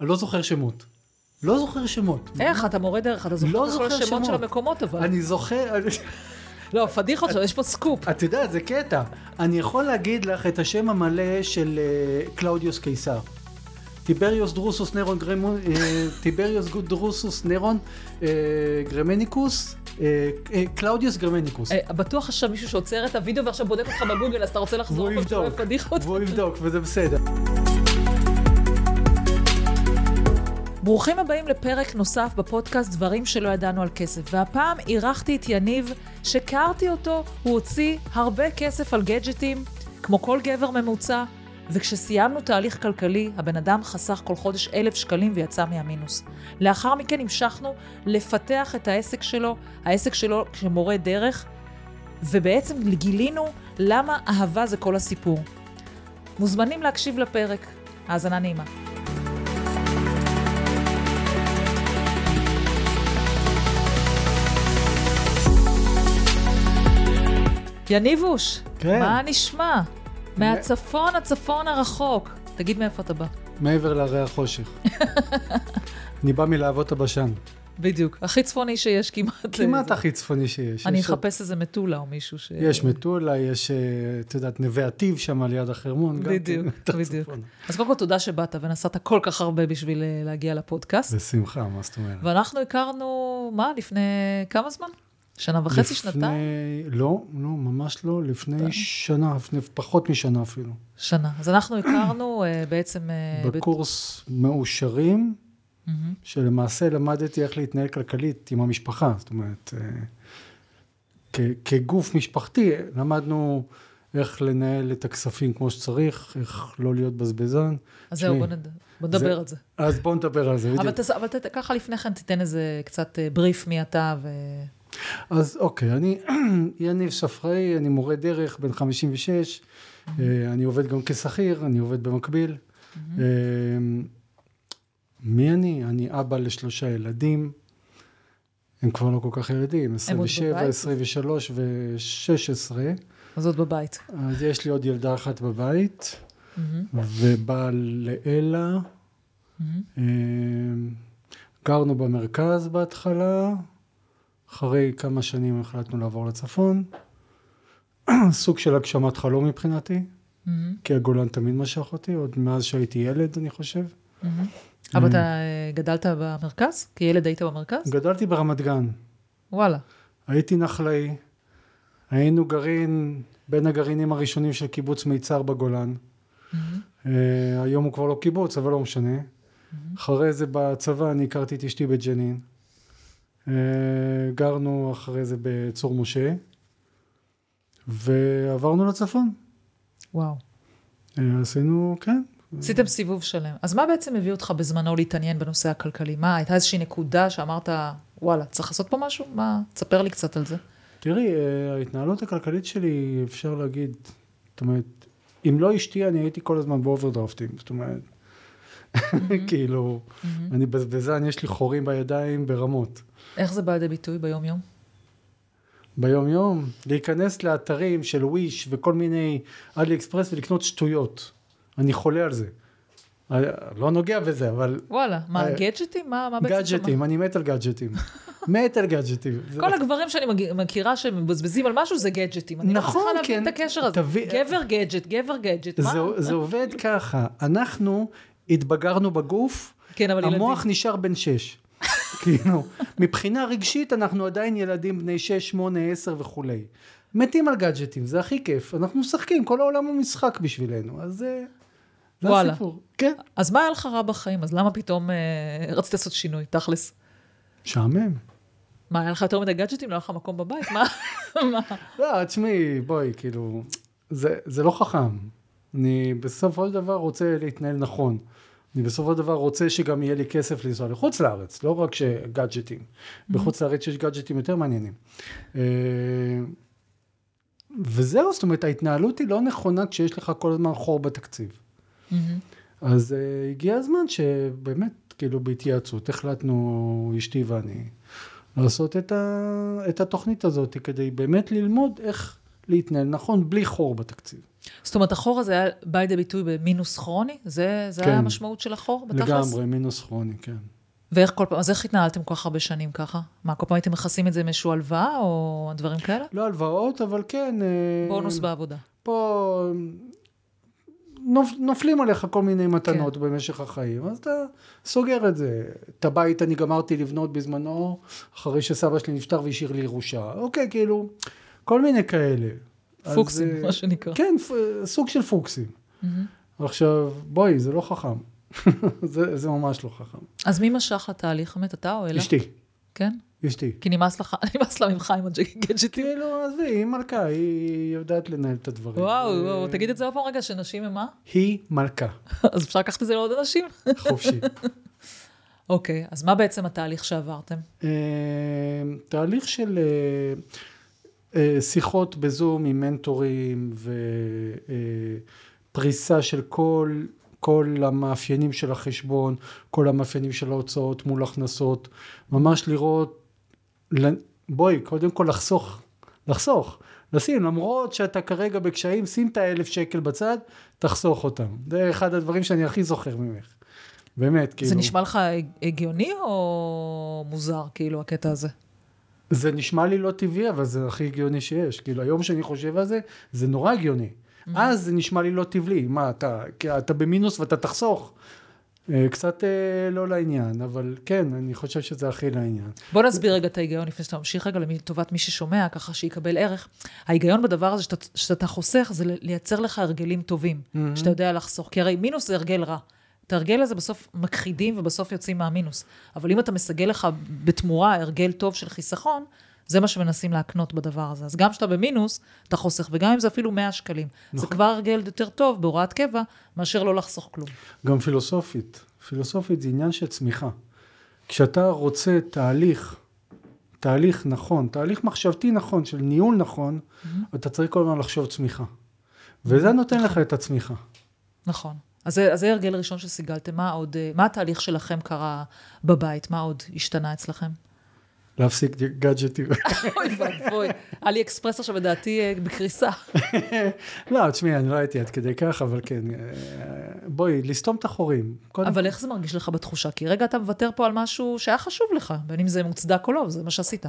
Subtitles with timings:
[0.00, 0.84] אני לא זוכר שמות.
[1.42, 2.30] לא זוכר שמות.
[2.40, 4.24] איך, אתה מורה דרך, אתה זוכר לא את כל השמות שמות.
[4.24, 5.02] של המקומות, אבל.
[5.02, 5.74] אני זוכר,
[6.72, 8.08] לא, פדיחות שלו, יש פה סקופ.
[8.08, 9.02] את יודעת, זה קטע.
[9.38, 13.18] אני יכול להגיד לך את השם המלא של אה, קלאודיוס קיסר.
[14.04, 17.78] טיבריוס דרוסוס נרון גרמון, אה, טיבריוס דרוסוס נרון
[18.22, 18.28] אה,
[18.88, 19.76] גרמניקוס,
[20.74, 21.70] קלאודיוס גרמניקוס.
[21.88, 25.20] בטוח עכשיו מישהו שעוצר את הוידאו ועכשיו בודק אותך בגוגל, אז אתה רוצה לחזור והוא
[25.20, 25.54] יבדוק?
[26.02, 27.18] והוא יבדוק, וזה בסדר.
[30.82, 34.34] ברוכים הבאים לפרק נוסף בפודקאסט דברים שלא ידענו על כסף.
[34.34, 39.64] והפעם אירחתי את יניב, שהכרתי אותו, הוא הוציא הרבה כסף על גדג'טים,
[40.02, 41.24] כמו כל גבר ממוצע,
[41.70, 46.24] וכשסיימנו תהליך כלכלי, הבן אדם חסך כל חודש אלף שקלים ויצא מהמינוס.
[46.60, 47.74] לאחר מכן המשכנו
[48.06, 51.46] לפתח את העסק שלו, העסק שלו כמורה דרך,
[52.22, 53.44] ובעצם גילינו
[53.78, 55.38] למה אהבה זה כל הסיפור.
[56.38, 57.66] מוזמנים להקשיב לפרק.
[58.08, 58.89] האזנה נעימה.
[67.90, 69.00] יניבוש, כן.
[69.00, 69.82] מה נשמע?
[70.36, 72.30] מהצפון הצפון הרחוק.
[72.56, 73.26] תגיד מאיפה אתה בא.
[73.60, 74.68] מעבר להרי החושך.
[76.24, 77.32] אני בא מלהבות הבשן.
[77.78, 78.18] בדיוק.
[78.22, 79.34] הכי צפוני שיש כמעט.
[79.52, 79.94] כמעט זה.
[79.94, 80.86] הכי צפוני שיש.
[80.86, 82.52] אני אחפש איזה מטולה או מישהו ש...
[82.56, 83.76] יש מטולה, יש, אה,
[84.20, 86.20] את יודעת, נווה עתיב שם ליד החרמון.
[86.20, 86.66] גם בדיוק,
[86.98, 87.28] בדיוק.
[87.68, 91.14] אז קודם כל תודה שבאת ונסעת כל כך הרבה בשביל אה, להגיע לפודקאסט.
[91.14, 92.18] בשמחה, מה זאת אומרת?
[92.22, 94.00] ואנחנו הכרנו, מה, לפני
[94.50, 94.88] כמה זמן?
[95.40, 96.34] שנה וחצי, לפני- שנתיים?
[96.86, 96.98] לא,
[97.34, 100.72] לא, ממש לא, לפני שנה, לפני פחות משנה אפילו.
[100.96, 101.30] שנה.
[101.40, 103.10] אז אנחנו הכרנו אה, בעצם...
[103.10, 105.34] אה, בקורס מאושרים,
[105.86, 106.14] מהמם.
[106.22, 109.86] שלמעשה למדתי איך להתנהל כלכלית עם המשפחה, זאת אומרת, אה,
[111.32, 113.66] כ- כגוף משפחתי למדנו
[114.14, 117.76] איך לנהל את הכספים כמו שצריך, איך לא להיות בזבזן.
[118.10, 118.68] אז זהו, בוא נד-
[119.00, 119.56] בוא נדבר זה- על זה.
[119.78, 120.94] אז בואו נדבר על זה, אבל, בדיוק.
[120.94, 124.28] תס, אבל ת, ככה לפני כן תיתן איזה קצת בריף מי אתה ו...
[125.30, 126.18] אז אוקיי, אני
[126.80, 129.60] יניב ספראי, אני מורה דרך, בן 56,
[130.08, 132.56] אה, אני עובד גם כשכיר, אני עובד במקביל.
[133.18, 133.24] אה,
[135.22, 135.84] מי אני?
[135.84, 137.52] אני אבא לשלושה ילדים,
[138.82, 140.68] הם כבר לא כל כך ילדים, עוד 27, בבית?
[140.68, 142.76] 23 ו-16,
[143.36, 143.98] אז עוד בבית.
[144.08, 146.16] אז יש לי עוד ילדה אחת בבית,
[146.94, 148.78] ובעל לאלה.
[149.98, 150.04] אה,
[151.64, 153.54] גרנו במרכז בהתחלה,
[154.52, 156.84] אחרי כמה שנים החלטנו לעבור לצפון.
[158.30, 160.02] סוג של הגשמת חלום מבחינתי,
[160.46, 163.84] מהמם, כי הגולן תמיד משך אותי, עוד מאז שהייתי ילד, אני חושב.
[164.22, 164.46] מהמם.
[164.94, 166.86] אבל אתה אה, גדלת במרכז?
[166.96, 167.90] כילד היית במרכז?
[167.90, 168.88] גדלתי ברמת גן,
[169.52, 169.78] וואלה.
[170.26, 171.16] הייתי נחלאי,
[172.10, 175.94] היינו גרעין, בין הגרעינים הראשונים של קיבוץ מיצר בגולן.
[176.52, 179.18] מהמם, אה, היום הוא כבר לא קיבוץ, אבל לא משנה.
[179.96, 182.40] אחרי זה בצבא אני הכרתי את אשתי בג'נין.
[183.50, 186.34] אה, גרנו אחרי זה בצור משה,
[187.88, 189.30] ועברנו לצפון.
[190.14, 190.34] וואו.
[191.18, 192.22] אה, עשינו, כן.
[192.58, 193.54] עשיתם סיבוב שלם.
[193.62, 196.16] אז מה בעצם הביא אותך בזמנו להתעניין בנושא הכלכלי?
[196.16, 197.68] מה, הייתה איזושהי נקודה שאמרת,
[198.22, 199.24] וואלה, צריך לעשות פה משהו?
[199.34, 199.60] מה?
[199.74, 200.56] תספר לי קצת על זה.
[201.00, 203.96] תראי, אה, ההתנהלות הכלכלית שלי, אפשר להגיד,
[204.50, 205.06] זאת אומרת,
[205.48, 208.02] אם לא אשתי, אני הייתי כל הזמן באוברדרפטים, זאת אומרת,
[209.48, 210.00] כאילו,
[210.52, 213.02] אני בזבזן, יש לי חורים בידיים ברמות.
[213.36, 214.58] איך זה בא לידי ביטוי ביום-יום?
[215.96, 219.40] ביום יום, להיכנס לאתרים של וויש וכל מיני
[219.78, 221.30] אלי אקספרס ולקנות שטויות.
[221.78, 222.46] אני חולה על זה.
[223.32, 223.40] אה,
[223.76, 226.10] לא נוגע בזה, אבל וואלה, מה, אה, גדג'טים?
[226.10, 226.54] מה, מה בעצם?
[226.54, 227.90] גאדג'טים, אני מת על גאדג'טים.
[228.48, 229.40] מת על גאדג'טים.
[229.60, 232.60] כל הגברים שאני מכירה שמבזבזים על משהו זה גדג'טים.
[232.60, 233.48] אני לא נכון, מצליחה להבין כן.
[233.48, 233.94] את הקשר הזה.
[233.94, 235.92] תביא- גבר גדג'ט, גבר גדג'ט, מה?
[235.92, 238.10] זה, זה עובד ככה, אנחנו
[238.50, 240.34] התבגרנו בגוף, כן, אבל ילדים.
[240.34, 241.56] המוח נשאר בן שש.
[242.22, 242.66] כאילו,
[242.98, 246.64] מבחינה רגשית אנחנו עדיין ילדים בני שש, שמונה, עשר וכולי.
[247.14, 248.74] מתים על גאדג'טים, זה הכי כיף.
[248.74, 251.44] אנחנו משחקים, כל העולם הוא משחק בשבילנו, אז זה,
[252.20, 252.50] זה וואלה.
[252.52, 252.80] הסיפור.
[252.98, 253.12] כן.
[253.36, 254.42] אז מה היה לך רע בחיים?
[254.42, 255.16] אז למה פתאום אה,
[255.74, 256.92] רצית לעשות שינוי, תכלס?
[257.66, 258.14] משעמם.
[258.90, 259.90] מה, היה לך יותר מדי גדג'טים?
[259.90, 260.70] לא היה לך מקום בבית?
[260.70, 260.84] מה?
[261.52, 261.60] מה?
[261.98, 263.62] לא, תשמעי, בואי, כאילו,
[264.10, 265.18] זה, זה לא חכם.
[265.74, 268.18] אני בסופו של דבר רוצה להתנהל נכון.
[268.74, 272.78] אני בסופו של דבר רוצה שגם יהיה לי כסף לנסוע לחוץ לארץ, לא רק שגאדג'טים.
[273.30, 274.92] בחוץ לארץ יש גאדג'טים יותר מעניינים.
[275.56, 275.60] אה,
[277.84, 281.52] וזהו, זאת אומרת, ההתנהלות היא לא נכונה כשיש לך כל הזמן חור בתקציב.
[282.10, 282.38] מהמם.
[282.80, 287.84] אז uh, הגיע הזמן שבאמת, כאילו בהתייעצות, החלטנו, אשתי ואני,
[288.56, 292.38] לעשות את, ה, את התוכנית הזאת, כדי באמת ללמוד איך
[292.68, 294.40] להתנהל נכון, בלי חור בתקציב.
[294.82, 297.38] זאת אומרת, החור הזה היה בא לידי ביטוי במינוס כרוני?
[297.44, 298.08] זה, זה כן.
[298.08, 299.28] היה המשמעות של החור בתכלס?
[299.28, 300.56] לגמרי, מינוס כרוני, כן.
[301.12, 303.20] ואיך כל פעם, אז איך התנהלתם כל כך הרבה שנים ככה?
[303.44, 306.24] מה, כל פעם הייתם מכסים את זה עם איזשהו הלוואה, או דברים כאלה?
[306.32, 307.58] לא הלוואות, אבל כן...
[307.62, 308.76] אה, בונוס בעבודה.
[309.02, 309.72] פה
[311.24, 313.20] נופ, נופלים עליך כל מיני מתנות כן.
[313.20, 314.30] במשך החיים, אז אתה
[314.84, 315.64] סוגר את זה.
[315.98, 317.98] את הבית אני גמרתי לבנות בזמנו,
[318.36, 320.32] אחרי שסבא שלי נפטר והשאיר לי ירושה.
[320.32, 321.08] אוקיי, כאילו,
[321.64, 322.48] כל מיני כאלה.
[323.14, 324.14] פוקסים, אז, אה, מה שנקרא.
[324.14, 324.34] כן,
[324.84, 325.66] סוג של פוקסים.
[326.02, 326.24] מהמם.
[326.58, 328.18] עכשיו, בואי, זה לא חכם.
[329.02, 330.18] זה, זה ממש לא חכם.
[330.46, 332.18] אז מי משך לתהליך באמת, אתה או אלה?
[332.18, 332.38] אשתי,
[332.94, 333.12] כן?
[333.46, 333.72] אשתי.
[333.80, 335.88] כי נמאס לך, נמאס לה ממך עם הג'ג'טים.
[335.92, 339.04] כאילו, עזבי, היא מלכה, היא יודעת לנהל את הדברים.
[339.04, 341.06] וואו, אה, וואו, תגיד את זה עוד פעם רגע, שנשים הם מה?
[341.34, 342.06] היא מלכה,
[342.52, 343.64] אז אפשר לקחת את זה לעוד אנשים?
[343.98, 344.40] חופשי.
[345.70, 347.56] אוקיי, אז מה בעצם התהליך שעברתם?
[347.84, 347.88] אה,
[349.08, 349.78] תהליך של
[351.60, 353.72] שיחות בזום עם מנטורים
[355.72, 357.02] ופריסה של כל,
[357.40, 359.36] כל המאפיינים של החשבון,
[359.70, 361.88] כל המאפיינים של ההוצאות מול הכנסות,
[362.32, 363.22] ממש לראות,
[364.48, 365.82] בואי, קודם כל לחסוך,
[366.28, 366.78] לחסוך,
[367.12, 370.38] לשים, למרות שאתה כרגע בקשיים, שים את האלף שקל בצד,
[370.78, 371.56] תחסוך אותם.
[371.70, 373.46] זה אחד הדברים שאני הכי זוכר ממך.
[374.16, 374.68] באמת, כאילו.
[374.68, 375.18] זה נשמע לך
[375.62, 378.48] הגיוני או מוזר, כאילו, הקטע הזה?
[379.30, 381.80] זה נשמע לי לא טבעי, אבל זה הכי הגיוני שיש.
[381.80, 383.00] כאילו, היום שאני חושב על זה,
[383.32, 384.08] זה נורא הגיוני.
[384.54, 385.86] אז זה נשמע לי לא טבעי.
[385.86, 386.42] מה, אתה,
[386.78, 388.12] אתה במינוס ואתה תחסוך.
[388.92, 392.70] אה, קצת אה, לא לעניין, אבל כן, אני חושב שזה הכי לעניין.
[392.92, 396.68] בוא נסביר רגע את ההיגיון לפני שאתה ממשיך רגע לטובת מי ששומע, ככה שיקבל ערך.
[397.06, 400.60] ההיגיון בדבר הזה שאתה, שאתה חוסך, זה לייצר לך הרגלים טובים,
[400.94, 401.68] שאתה יודע לחסוך.
[401.72, 402.78] כי הרי מינוס זה הרגל רע.
[403.30, 405.84] את ההרגל הזה בסוף מכחידים ובסוף יוצאים מהמינוס.
[406.16, 407.08] אבל אם אתה מסגל לך
[407.44, 409.24] בתמורה הרגל טוב של חיסכון,
[409.66, 411.24] זה מה שמנסים להקנות בדבר הזה.
[411.24, 414.08] אז גם כשאתה במינוס, אתה חוסך, וגם אם זה אפילו 100 שקלים.
[414.32, 416.22] זה כבר הרגל יותר טוב בהוראת קבע,
[416.56, 417.48] מאשר לא לחסוך כלום.
[417.86, 418.80] גם פילוסופית.
[419.08, 420.48] פילוסופית זה עניין של צמיחה.
[421.28, 422.96] כשאתה רוצה תהליך,
[423.80, 426.80] תהליך נכון, תהליך מחשבתי נכון, של ניהול נכון,
[427.34, 428.64] אתה צריך כל הזמן לחשוב צמיחה.
[429.44, 430.74] וזה נותן לך את הצמיחה.
[431.46, 431.89] נכון.
[432.04, 433.56] אז זה, הרגל ראשון שסיגלתם.
[433.56, 435.44] מה עוד, אה, מה התהליך שלכם קרה
[435.84, 436.30] בבית?
[436.30, 437.46] מה עוד השתנה אצלכם?
[438.38, 439.46] להפסיק גאדג'טים.
[439.96, 440.68] אוי ואבוי.
[441.00, 442.90] עלי אקספרס עכשיו לדעתי אה, בקריסה.
[444.10, 446.18] לא, תשמעי, אני לא הייתי עד כדי כך, אבל כן, אה,
[447.06, 448.34] בואי, לסתום את החורים.
[448.56, 449.90] אבל איך זה מרגיש לך בתחושה?
[449.90, 453.12] כי רגע אתה מוותר פה על משהו שהיה חשוב לך, בין אם זה מוצדק או
[453.12, 453.86] לא, זה מה שעשית.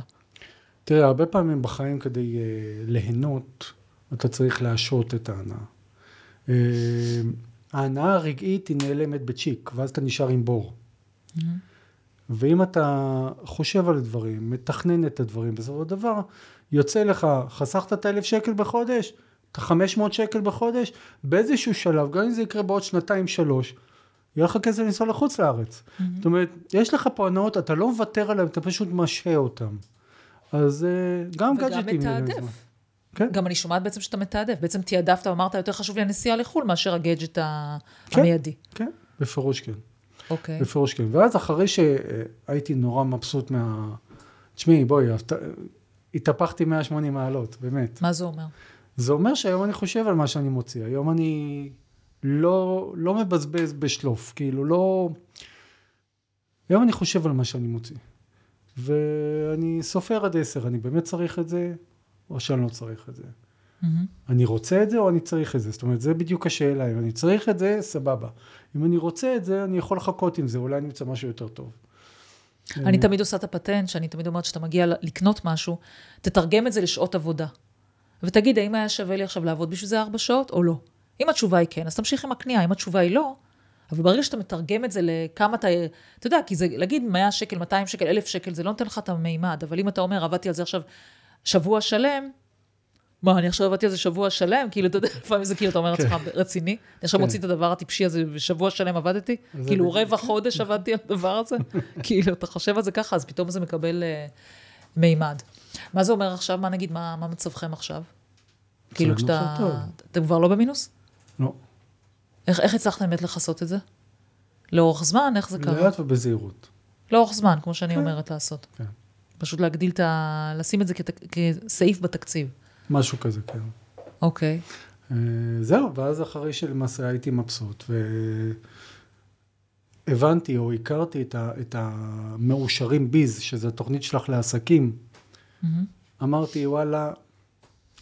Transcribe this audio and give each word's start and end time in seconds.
תראה, 0.83 1.05
הרבה 1.05 1.25
פעמים 1.25 1.61
בחיים 1.61 1.99
כדי 1.99 2.37
ליהנות, 2.87 3.73
אתה 4.13 4.27
צריך 4.27 4.61
להשעות 4.61 5.13
את 5.13 5.29
ההנאה. 5.29 5.57
ההנאה 7.73 8.13
הרגעית 8.13 8.67
היא 8.67 8.77
נעלמת 8.77 9.25
בצ'יק, 9.25 9.71
ואז 9.75 9.89
אתה 9.89 10.01
נשאר 10.01 10.27
עם 10.27 10.45
בור. 10.45 10.73
ואם 12.29 12.61
אתה 12.61 13.29
חושב 13.45 13.89
על 13.89 13.99
דברים, 13.99 14.49
מתכנן 14.49 15.05
את 15.05 15.19
הדברים, 15.19 15.55
בסופו 15.55 15.83
של 15.83 15.89
דבר, 15.89 16.21
יוצא 16.71 17.03
לך, 17.03 17.27
חסכת 17.49 17.93
את 17.93 18.05
האלף 18.05 18.23
שקל 18.23 18.53
בחודש, 18.53 19.13
את 19.51 19.57
החמש 19.57 19.97
מאות 19.97 20.13
שקל 20.13 20.41
בחודש, 20.41 20.93
באיזשהו 21.23 21.73
שלב, 21.73 22.11
גם 22.11 22.23
אם 22.23 22.31
זה 22.31 22.41
יקרה 22.41 22.63
בעוד 22.63 22.83
שנתיים 22.83 23.27
שלוש, 23.27 23.75
יהיה 24.35 24.45
לך 24.45 24.57
כסף 24.57 24.83
לנסוע 24.83 25.07
לחוץ 25.07 25.39
לארץ. 25.39 25.83
זאת 26.15 26.25
אומרת, 26.25 26.49
יש 26.73 26.93
לך 26.93 27.09
פה 27.15 27.27
הנאות, 27.27 27.57
אתה 27.57 27.75
לא 27.75 27.91
מוותר 27.91 28.31
עליהם, 28.31 28.47
אתה 28.47 28.61
פשוט 28.61 28.87
משהה 28.91 29.35
אותם. 29.35 29.75
אז 30.51 30.85
אה, 30.85 30.89
גם 31.37 31.55
וגם 31.55 31.69
גאדג'טים 31.69 32.01
להם 32.01 32.23
מתעדף. 32.23 32.43
כן, 33.15 33.27
גם 33.31 33.47
אני 33.47 33.55
שומעת 33.55 33.83
בעצם 33.83 34.01
שאתה 34.01 34.17
מתעדף. 34.17 34.55
בעצם 34.59 34.81
תעדפת, 34.81 35.27
אמרת, 35.27 35.55
יותר 35.55 35.71
חשוב 35.71 35.95
לי 35.95 36.01
הנסיעה 36.01 36.35
לחו"ל 36.35 36.63
מאשר 36.63 36.93
הגאדג'ט 36.93 37.37
כן. 38.09 38.19
המיידי. 38.21 38.53
כן, 38.75 38.89
בפירוש 39.19 39.61
כן. 39.61 39.73
אוקיי. 40.29 40.59
בפירוש 40.59 40.93
כן. 40.93 41.05
ואז 41.11 41.35
אחרי 41.35 41.65
שהייתי 41.67 42.75
נורא 42.75 43.03
מבסוט 43.03 43.51
מה... 43.51 43.95
תשמעי, 44.55 44.85
בואי, 44.85 45.05
התהפכתי 46.13 46.65
180 46.65 47.13
מעלות, 47.13 47.57
באמת. 47.61 48.01
מה 48.01 48.13
זה 48.13 48.23
אומר? 48.23 48.45
זה 48.97 49.13
אומר 49.13 49.33
שהיום 49.33 49.63
אני 49.63 49.73
חושב 49.73 50.07
על 50.07 50.15
מה 50.15 50.27
שאני 50.27 50.49
מוציא. 50.49 50.85
היום 50.85 51.09
אני 51.09 51.69
לא, 52.23 52.93
לא 52.97 53.15
מבזבז 53.15 53.73
בשלוף, 53.73 54.33
כאילו 54.35 54.65
לא... 54.65 55.09
היום 56.69 56.83
אני 56.83 56.91
חושב 56.91 57.25
על 57.25 57.31
מה 57.31 57.43
שאני 57.43 57.67
מוציא. 57.67 57.95
ואני 58.77 59.83
סופר 59.83 60.25
עד 60.25 60.37
עשר, 60.37 60.67
אני 60.67 60.77
באמת 60.77 61.03
צריך 61.03 61.39
את 61.39 61.49
זה, 61.49 61.73
או 62.31 62.39
שאני 62.39 62.61
לא 62.61 62.69
צריך 62.69 63.09
את 63.09 63.15
זה. 63.15 63.23
מהמם. 63.81 64.05
אני 64.29 64.45
רוצה 64.45 64.83
את 64.83 64.89
זה 64.89 64.97
או 64.97 65.09
אני 65.09 65.19
צריך 65.19 65.55
את 65.55 65.61
זה? 65.61 65.71
זאת 65.71 65.81
אומרת, 65.81 66.01
זה 66.01 66.13
בדיוק 66.13 66.47
השאלה. 66.47 66.91
אם 66.91 66.99
אני 66.99 67.11
צריך 67.11 67.49
את 67.49 67.59
זה, 67.59 67.77
סבבה. 67.81 68.27
אם 68.75 68.85
אני 68.85 68.97
רוצה 68.97 69.35
את 69.35 69.45
זה, 69.45 69.63
אני 69.63 69.77
יכול 69.77 69.97
לחכות 69.97 70.37
עם 70.37 70.47
זה, 70.47 70.57
אולי 70.57 70.77
אני 70.77 70.85
אמצא 70.85 71.05
משהו 71.05 71.27
יותר 71.27 71.47
טוב. 71.47 71.71
אני 72.77 72.97
תמיד 72.97 73.19
עושה 73.19 73.37
את 73.37 73.43
הפטנט, 73.43 73.89
שאני 73.89 74.07
תמיד 74.07 74.27
אומרת 74.27 74.45
שאתה 74.45 74.59
מגיע 74.59 74.85
לקנות 75.01 75.45
משהו, 75.45 75.77
תתרגם 76.21 76.67
את 76.67 76.73
זה 76.73 76.81
לשעות 76.81 77.15
עבודה. 77.15 77.47
ותגיד, 78.23 78.59
האם 78.59 78.75
היה 78.75 78.89
שווה 78.89 79.15
לי 79.15 79.23
עכשיו 79.23 79.45
לעבוד 79.45 79.69
בשביל 79.69 79.89
זה 79.89 80.01
ארבע 80.01 80.17
שעות 80.17 80.51
או 80.51 80.63
לא? 80.63 80.75
אם 81.21 81.29
התשובה 81.29 81.57
היא 81.57 81.67
כן, 81.69 81.87
אז 81.87 81.95
תמשיך 81.95 82.25
עם 82.25 82.31
הקנייה, 82.31 82.63
אם 82.63 82.71
התשובה 82.71 82.99
היא 82.99 83.15
לא, 83.15 83.35
אבל 83.91 84.03
ברגע 84.03 84.23
שאתה 84.23 84.37
מתרגם 84.37 84.85
את 84.85 84.91
זה 84.91 84.99
לכמה 85.03 85.55
אתה, 85.55 85.67
אתה 86.19 86.27
יודע, 86.27 86.37
כי 86.45 86.55
זה, 86.55 86.67
להגיד 86.71 87.03
100 87.03 87.31
שקל, 87.31 87.57
200 87.57 87.87
שקל, 87.87 88.07
1,000 88.07 88.27
שקל, 88.27 88.53
זה 88.53 88.63
לא 88.63 88.71
נותן 88.71 88.85
לך 88.85 88.97
את 88.97 89.09
המימד, 89.09 89.63
אבל 89.67 89.79
אם 89.79 89.87
אתה 89.87 90.01
אומר, 90.01 90.23
עבדתי 90.23 90.49
על 90.49 90.55
זה 90.55 90.61
עכשיו 90.61 90.81
שבוע 91.43 91.81
שלם, 91.81 92.29
מה, 93.23 93.37
אני 93.37 93.47
עכשיו 93.47 93.67
עבדתי 93.67 93.85
על 93.85 93.91
זה 93.91 93.97
שבוע 93.97 94.29
שלם? 94.29 94.67
כאילו, 94.71 94.87
אתה 94.87 94.97
יודע, 94.97 95.07
לפעמים 95.23 95.43
זה 95.43 95.55
כאילו, 95.55 95.71
אתה 95.71 95.79
אומר 95.79 95.91
לעצמך, 95.91 96.15
רציני? 96.33 96.71
אני 96.71 96.77
עכשיו 97.03 97.19
כן. 97.19 97.25
מוציא 97.25 97.39
את 97.39 97.43
הדבר 97.43 97.71
הטיפשי 97.71 98.05
הזה, 98.05 98.23
ושבוע 98.33 98.71
שלם 98.71 98.97
עבדתי? 98.97 99.35
כאילו. 99.67 99.91
רבע 99.91 100.17
חודש 100.17 100.61
עבדתי 100.61 100.93
על 100.93 100.99
הדבר 101.05 101.37
הזה? 101.37 101.55
כאילו, 102.03 102.33
אתה 102.33 102.47
חושב 102.47 102.77
על 102.77 102.83
זה 102.83 102.91
ככה, 102.91 103.15
אז 103.15 103.25
פתאום 103.25 103.49
זה 103.49 103.59
מקבל 103.59 104.03
אה, 104.03 104.27
מימד. 104.97 105.41
מה 105.93 106.03
זה 106.03 106.11
אומר 106.11 106.33
עכשיו? 106.33 106.57
מה 106.57 106.69
נגיד, 106.69 106.91
מה, 106.91 107.15
מצבכם 107.15 107.73
עכשיו? 107.73 108.03
כאילו, 108.93 109.13
מצב 109.13 109.23
כשאתה... 109.23 109.85
אתם 110.11 110.23
כבר 110.23 110.37
לא 110.37 110.47
במינוס? 110.47 110.89
לא. 111.39 111.53
איך, 112.47 112.73
הצלחתם 112.73 113.05
באמת 113.05 113.21
לכסות 113.21 113.63
את 113.63 113.67
זה? 113.67 113.77
לאורך 114.71 115.03
זמן? 115.03 115.33
איך 115.35 115.49
זה 115.49 115.59
קרה? 115.59 115.81
לאט 115.81 115.99
ובזהירות. 115.99 116.67
לאורך 117.11 117.33
זמן, 117.33 117.59
כמו 117.63 117.73
שאני 117.73 117.93
כן. 117.93 117.99
אומרת 117.99 118.31
לעשות. 118.31 118.67
כן. 118.77 118.83
פשוט 119.41 119.59
להגדיל 119.59 119.91
את 119.91 119.99
ה... 119.99 120.53
לשים 120.57 120.81
את 120.81 120.87
זה 120.87 120.93
כת... 120.93 121.09
כסעיף 121.31 122.01
בתקציב. 122.01 122.47
משהו 122.89 123.19
כזה, 123.19 123.41
כן. 123.47 123.59
אוקיי. 124.21 124.59
אה, 125.11 125.17
זהו, 125.61 125.95
ואז 125.95 126.21
אחרי 126.21 126.53
שלמעשה 126.53 127.07
הייתי 127.07 127.31
מבסוט, 127.31 127.83
והבנתי 130.07 130.57
או 130.57 130.73
הכרתי 130.73 131.21
את, 131.21 131.35
ה, 131.35 131.51
את 131.61 131.75
המאושרים 131.77 133.11
ביז, 133.11 133.39
שזו 133.39 133.67
התוכנית 133.67 134.03
שלך 134.03 134.29
לעסקים, 134.29 134.95
מהמם. 135.63 135.85
אמרתי, 136.23 136.67
וואלה, 136.67 137.13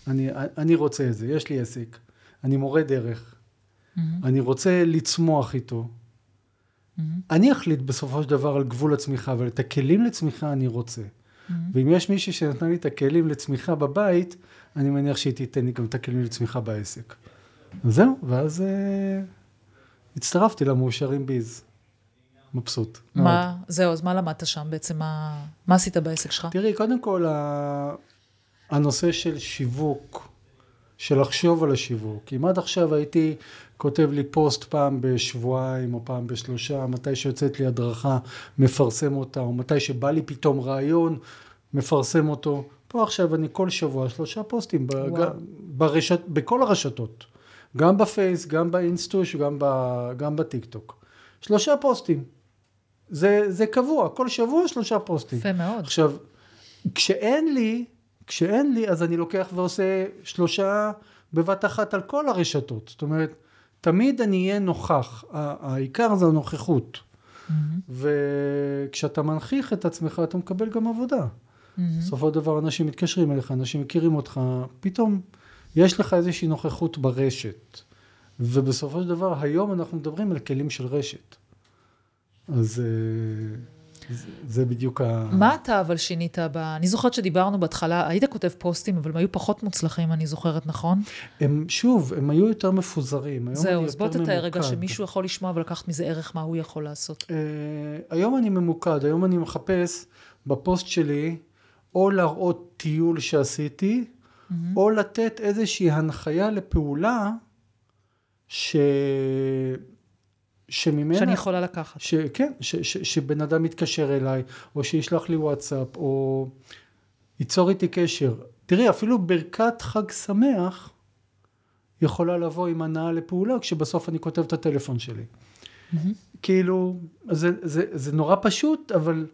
אני, 0.07 0.29
אני 0.57 0.75
רוצה 0.75 1.09
את 1.09 1.15
זה, 1.15 1.27
יש 1.27 1.49
לי 1.49 1.59
עסק, 1.59 1.97
אני 2.43 2.57
מורה 2.57 2.83
דרך. 2.83 3.35
Mm-hmm. 3.35 4.01
אני 4.23 4.39
רוצה 4.39 4.83
לצמוח 4.85 5.55
איתו. 5.55 5.87
Mm-hmm. 5.87 7.01
אני 7.31 7.51
אחליט 7.51 7.79
בסופו 7.79 8.23
של 8.23 8.29
דבר 8.29 8.55
על 8.55 8.63
גבול 8.63 8.93
הצמיחה, 8.93 9.31
אבל 9.31 9.47
את 9.47 9.59
הכלים 9.59 10.03
לצמיחה 10.03 10.53
אני 10.53 10.67
רוצה. 10.67 11.01
Mm-hmm. 11.49 11.53
ואם 11.73 11.89
יש 11.89 12.09
מישהי 12.09 12.33
שנתנה 12.33 12.69
לי 12.69 12.75
את 12.75 12.85
הכלים 12.85 13.27
לצמיחה 13.27 13.75
בבית, 13.75 14.35
אני 14.75 14.89
מניח 14.89 15.17
שהיא 15.17 15.33
תיתן 15.33 15.65
לי 15.65 15.71
גם 15.71 15.85
את 15.85 15.95
הכלים 15.95 16.23
לצמיחה 16.23 16.59
בעסק. 16.59 17.15
זהו, 17.83 18.17
ואז 18.23 18.61
אה, 18.61 19.21
הצטרפתי 20.17 20.65
למאושרים 20.65 21.25
ביז. 21.25 21.61
מבסוט. 22.53 22.99
מאוד. 23.15 23.23
מה, 23.25 23.55
זהו, 23.67 23.91
אז 23.91 24.01
מה 24.01 24.13
למדת 24.13 24.47
שם 24.47 24.67
בעצם? 24.69 24.97
מה, 24.97 25.43
מה 25.67 25.75
עשית 25.75 25.97
בעסק 25.97 26.31
שלך? 26.31 26.47
תראי, 26.51 26.73
קודם 26.73 27.01
כל, 27.01 27.25
הנושא 28.69 29.11
של 29.11 29.39
שיווק, 29.39 30.28
של 30.99 31.21
לחשוב 31.21 31.63
על 31.63 31.71
השיווק. 31.71 32.23
אם 32.35 32.45
עד 32.45 32.57
עכשיו 32.57 32.95
הייתי 32.95 33.35
כותב 33.77 34.09
לי 34.11 34.23
פוסט 34.23 34.63
פעם 34.63 34.97
בשבועיים 35.01 35.93
או 35.93 36.01
פעם 36.05 36.27
בשלושה, 36.27 36.87
מתי 36.87 37.15
שיוצאת 37.15 37.59
לי 37.59 37.65
הדרכה, 37.65 38.17
מפרסם 38.57 39.15
אותה, 39.15 39.39
או 39.39 39.53
מתי 39.53 39.79
שבא 39.79 40.11
לי 40.11 40.21
פתאום 40.21 40.59
רעיון, 40.59 41.19
מפרסם 41.73 42.29
אותו. 42.29 42.63
פה 42.87 43.03
עכשיו 43.03 43.35
אני 43.35 43.47
כל 43.51 43.69
שבוע 43.69 44.09
שלושה 44.09 44.43
פוסטים 44.43 44.87
ב- 44.87 44.93
וואו. 44.93 45.15
ג- 45.15 45.31
ברשת, 45.59 46.19
בכל 46.27 46.61
הרשתות. 46.61 47.25
גם 47.77 47.97
בפייס, 47.97 48.45
גם 48.47 48.71
באינסטוש, 48.71 49.35
גם, 49.35 49.55
ב, 49.59 49.65
גם 50.17 50.35
בטיקטוק. 50.35 51.05
שלושה 51.41 51.73
פוסטים. 51.81 52.23
זה, 53.09 53.45
זה 53.49 53.65
קבוע, 53.65 54.09
כל 54.09 54.27
שבוע 54.27 54.67
שלושה 54.67 54.99
פוסטים. 54.99 55.39
יפה 55.39 55.53
מאוד. 55.53 55.79
עכשיו, 55.83 56.11
כשאין 56.95 57.53
לי, 57.53 57.85
כשאין 58.29 58.73
לי, 58.73 58.89
אז 58.89 59.03
אני 59.03 59.17
לוקח 59.17 59.47
ועושה 59.55 60.05
שלושה 60.23 60.91
בבת 61.33 61.65
אחת 61.65 61.93
על 61.93 62.01
כל 62.01 62.29
הרשתות. 62.29 62.87
זאת 62.89 63.01
אומרת, 63.01 63.33
תמיד 63.81 64.21
אני 64.21 64.47
אהיה 64.47 64.59
נוכח. 64.59 65.23
העיקר 65.31 66.15
זה 66.15 66.25
הנוכחות. 66.25 66.97
Mm-hmm. 66.97 67.53
וכשאתה 67.89 69.21
מנכיח 69.21 69.73
את 69.73 69.85
עצמך, 69.85 70.21
אתה 70.23 70.37
מקבל 70.37 70.69
גם 70.69 70.87
עבודה. 70.87 71.21
Mm-hmm. 71.21 71.81
בסופו 71.99 72.27
של 72.27 72.33
דבר 72.33 72.59
אנשים 72.59 72.87
מתקשרים 72.87 73.31
אליך, 73.31 73.51
אנשים 73.51 73.81
מכירים 73.81 74.15
אותך, 74.15 74.41
פתאום 74.79 75.21
יש 75.75 75.99
לך 75.99 76.13
איזושהי 76.13 76.47
נוכחות 76.47 76.97
ברשת. 76.97 77.79
ובסופו 78.39 79.01
של 79.01 79.07
דבר, 79.07 79.41
היום 79.41 79.73
אנחנו 79.73 79.97
מדברים 79.97 80.31
על 80.31 80.39
כלים 80.39 80.69
של 80.69 80.85
רשת. 80.85 81.35
אז 82.47 82.79
אה, 82.79 83.78
זה, 84.47 84.65
בדיוק 84.65 85.01
ה... 85.01 85.25
מה 85.31 85.55
אתה 85.55 85.81
אבל 85.81 85.97
שינית 85.97 86.37
ב... 86.51 86.57
אני 86.57 86.87
זוכרת 86.87 87.13
שדיברנו 87.13 87.59
בהתחלה, 87.59 88.07
היית 88.07 88.25
כותב 88.25 88.49
פוסטים, 88.57 88.97
אבל 88.97 89.11
הם 89.11 89.17
היו 89.17 89.31
פחות 89.31 89.63
מוצלחים, 89.63 90.11
אני 90.11 90.27
זוכרת, 90.27 90.67
נכון? 90.67 91.01
הם, 91.39 91.65
שוב, 91.67 92.13
הם 92.13 92.29
היו 92.29 92.47
יותר 92.47 92.71
מפוזרים. 92.71 93.55
זהו, 93.55 93.85
אז 93.85 93.95
בוא 93.95 94.07
תתאר 94.07 94.39
רגע. 94.39 94.63
שמישהו 94.63 95.03
יכול 95.03 95.23
לשמוע 95.23 95.51
ולקחת 95.55 95.87
מזה 95.87 96.05
ערך, 96.05 96.35
מה 96.35 96.41
הוא 96.41 96.55
יכול 96.55 96.83
לעשות. 96.83 97.25
אה, 97.31 97.35
היום 98.09 98.37
אני 98.37 98.49
ממוקד, 98.49 99.05
היום 99.05 99.25
אני 99.25 99.37
מחפש 99.37 100.05
בפוסט 100.47 100.87
שלי 100.87 101.37
או 101.95 102.09
להראות 102.09 102.73
טיול 102.77 103.19
שעשיתי, 103.19 104.05
או 104.75 104.89
לתת 104.89 105.39
איזושהי 105.39 105.91
הנחיה 105.91 106.49
לפעולה 106.49 107.31
ש... 108.47 108.75
שממנה... 110.69 111.19
שאני 111.19 111.33
יכולה 111.33 111.61
לקחת. 111.61 112.01
ש... 112.01 112.15
כן, 112.15 112.51
ש... 112.61 112.75
ש... 112.75 112.97
שבן 112.97 113.41
אדם 113.41 113.65
יתקשר 113.65 114.17
אליי, 114.17 114.43
או 114.75 114.83
שישלח 114.83 115.29
לי 115.29 115.35
וואטסאפ, 115.35 115.97
או 115.97 116.47
ייצור 117.39 117.69
איתי 117.69 117.87
קשר. 117.87 118.35
תראי, 118.65 118.89
אפילו 118.89 119.19
ברכת 119.19 119.81
חג 119.81 120.11
שמח 120.11 120.89
יכולה 122.01 122.37
לבוא 122.37 122.67
עם 122.67 122.81
הנאה 122.81 123.11
לפעולה, 123.11 123.59
כשבסוף 123.59 124.09
אני 124.09 124.19
כותב 124.19 124.41
את 124.41 124.53
הטלפון 124.53 124.99
שלי. 124.99 125.23
כאילו, 126.41 126.99
זה, 127.31 127.51
זה, 127.61 127.83
זה 127.91 128.11
נורא 128.11 128.35
פשוט, 128.41 128.91
אבל 128.91 129.27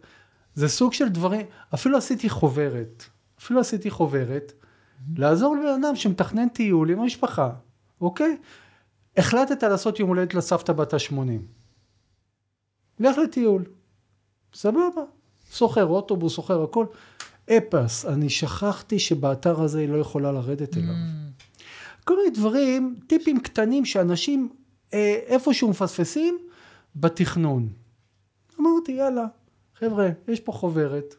זה 0.54 0.68
סוג 0.68 0.92
של 0.92 1.08
דברים, 1.08 1.46
אפילו 1.74 1.98
עשיתי 1.98 2.28
חוברת, 2.28 3.04
אפילו 3.38 3.60
עשיתי 3.60 3.90
חוברת, 3.90 4.52
לעזור 5.16 5.56
לבן 5.56 5.84
אדם 5.84 5.96
שמתכנן 5.96 6.48
טיול 6.48 6.90
עם 6.90 7.00
המשפחה, 7.00 7.50
אוקיי? 8.00 8.36
החלטת 9.16 9.62
לעשות 9.62 10.00
יום 10.00 10.08
הולדת 10.08 10.34
לסבתא 10.34 10.72
בת 10.72 10.94
ה-80. 10.94 11.40
לך 13.00 13.18
לטיול, 13.18 13.64
סבבה, 14.54 15.02
סוחר 15.50 15.86
אוטובוס, 15.86 16.34
סוחר 16.34 16.62
הכל. 16.62 16.86
אפס, 17.50 18.04
אני 18.04 18.30
שכחתי 18.30 18.98
שבאתר 18.98 19.60
הזה 19.60 19.80
היא 19.80 19.88
לא 19.88 19.96
יכולה 19.96 20.32
לרדת 20.32 20.76
אליו. 20.76 20.94
כל 22.04 22.16
מיני 22.16 22.30
דברים, 22.30 22.96
טיפים 23.06 23.40
קטנים 23.40 23.84
שאנשים 23.84 24.48
אה, 24.94 25.18
איפשהו 25.26 25.70
מפספסים 25.70 26.38
בתכנון. 26.96 27.68
אמרתי, 28.60 28.92
יאללה, 28.92 29.26
חבר'ה, 29.74 30.08
יש 30.28 30.40
פה 30.40 30.52
חוברת, 30.52 31.14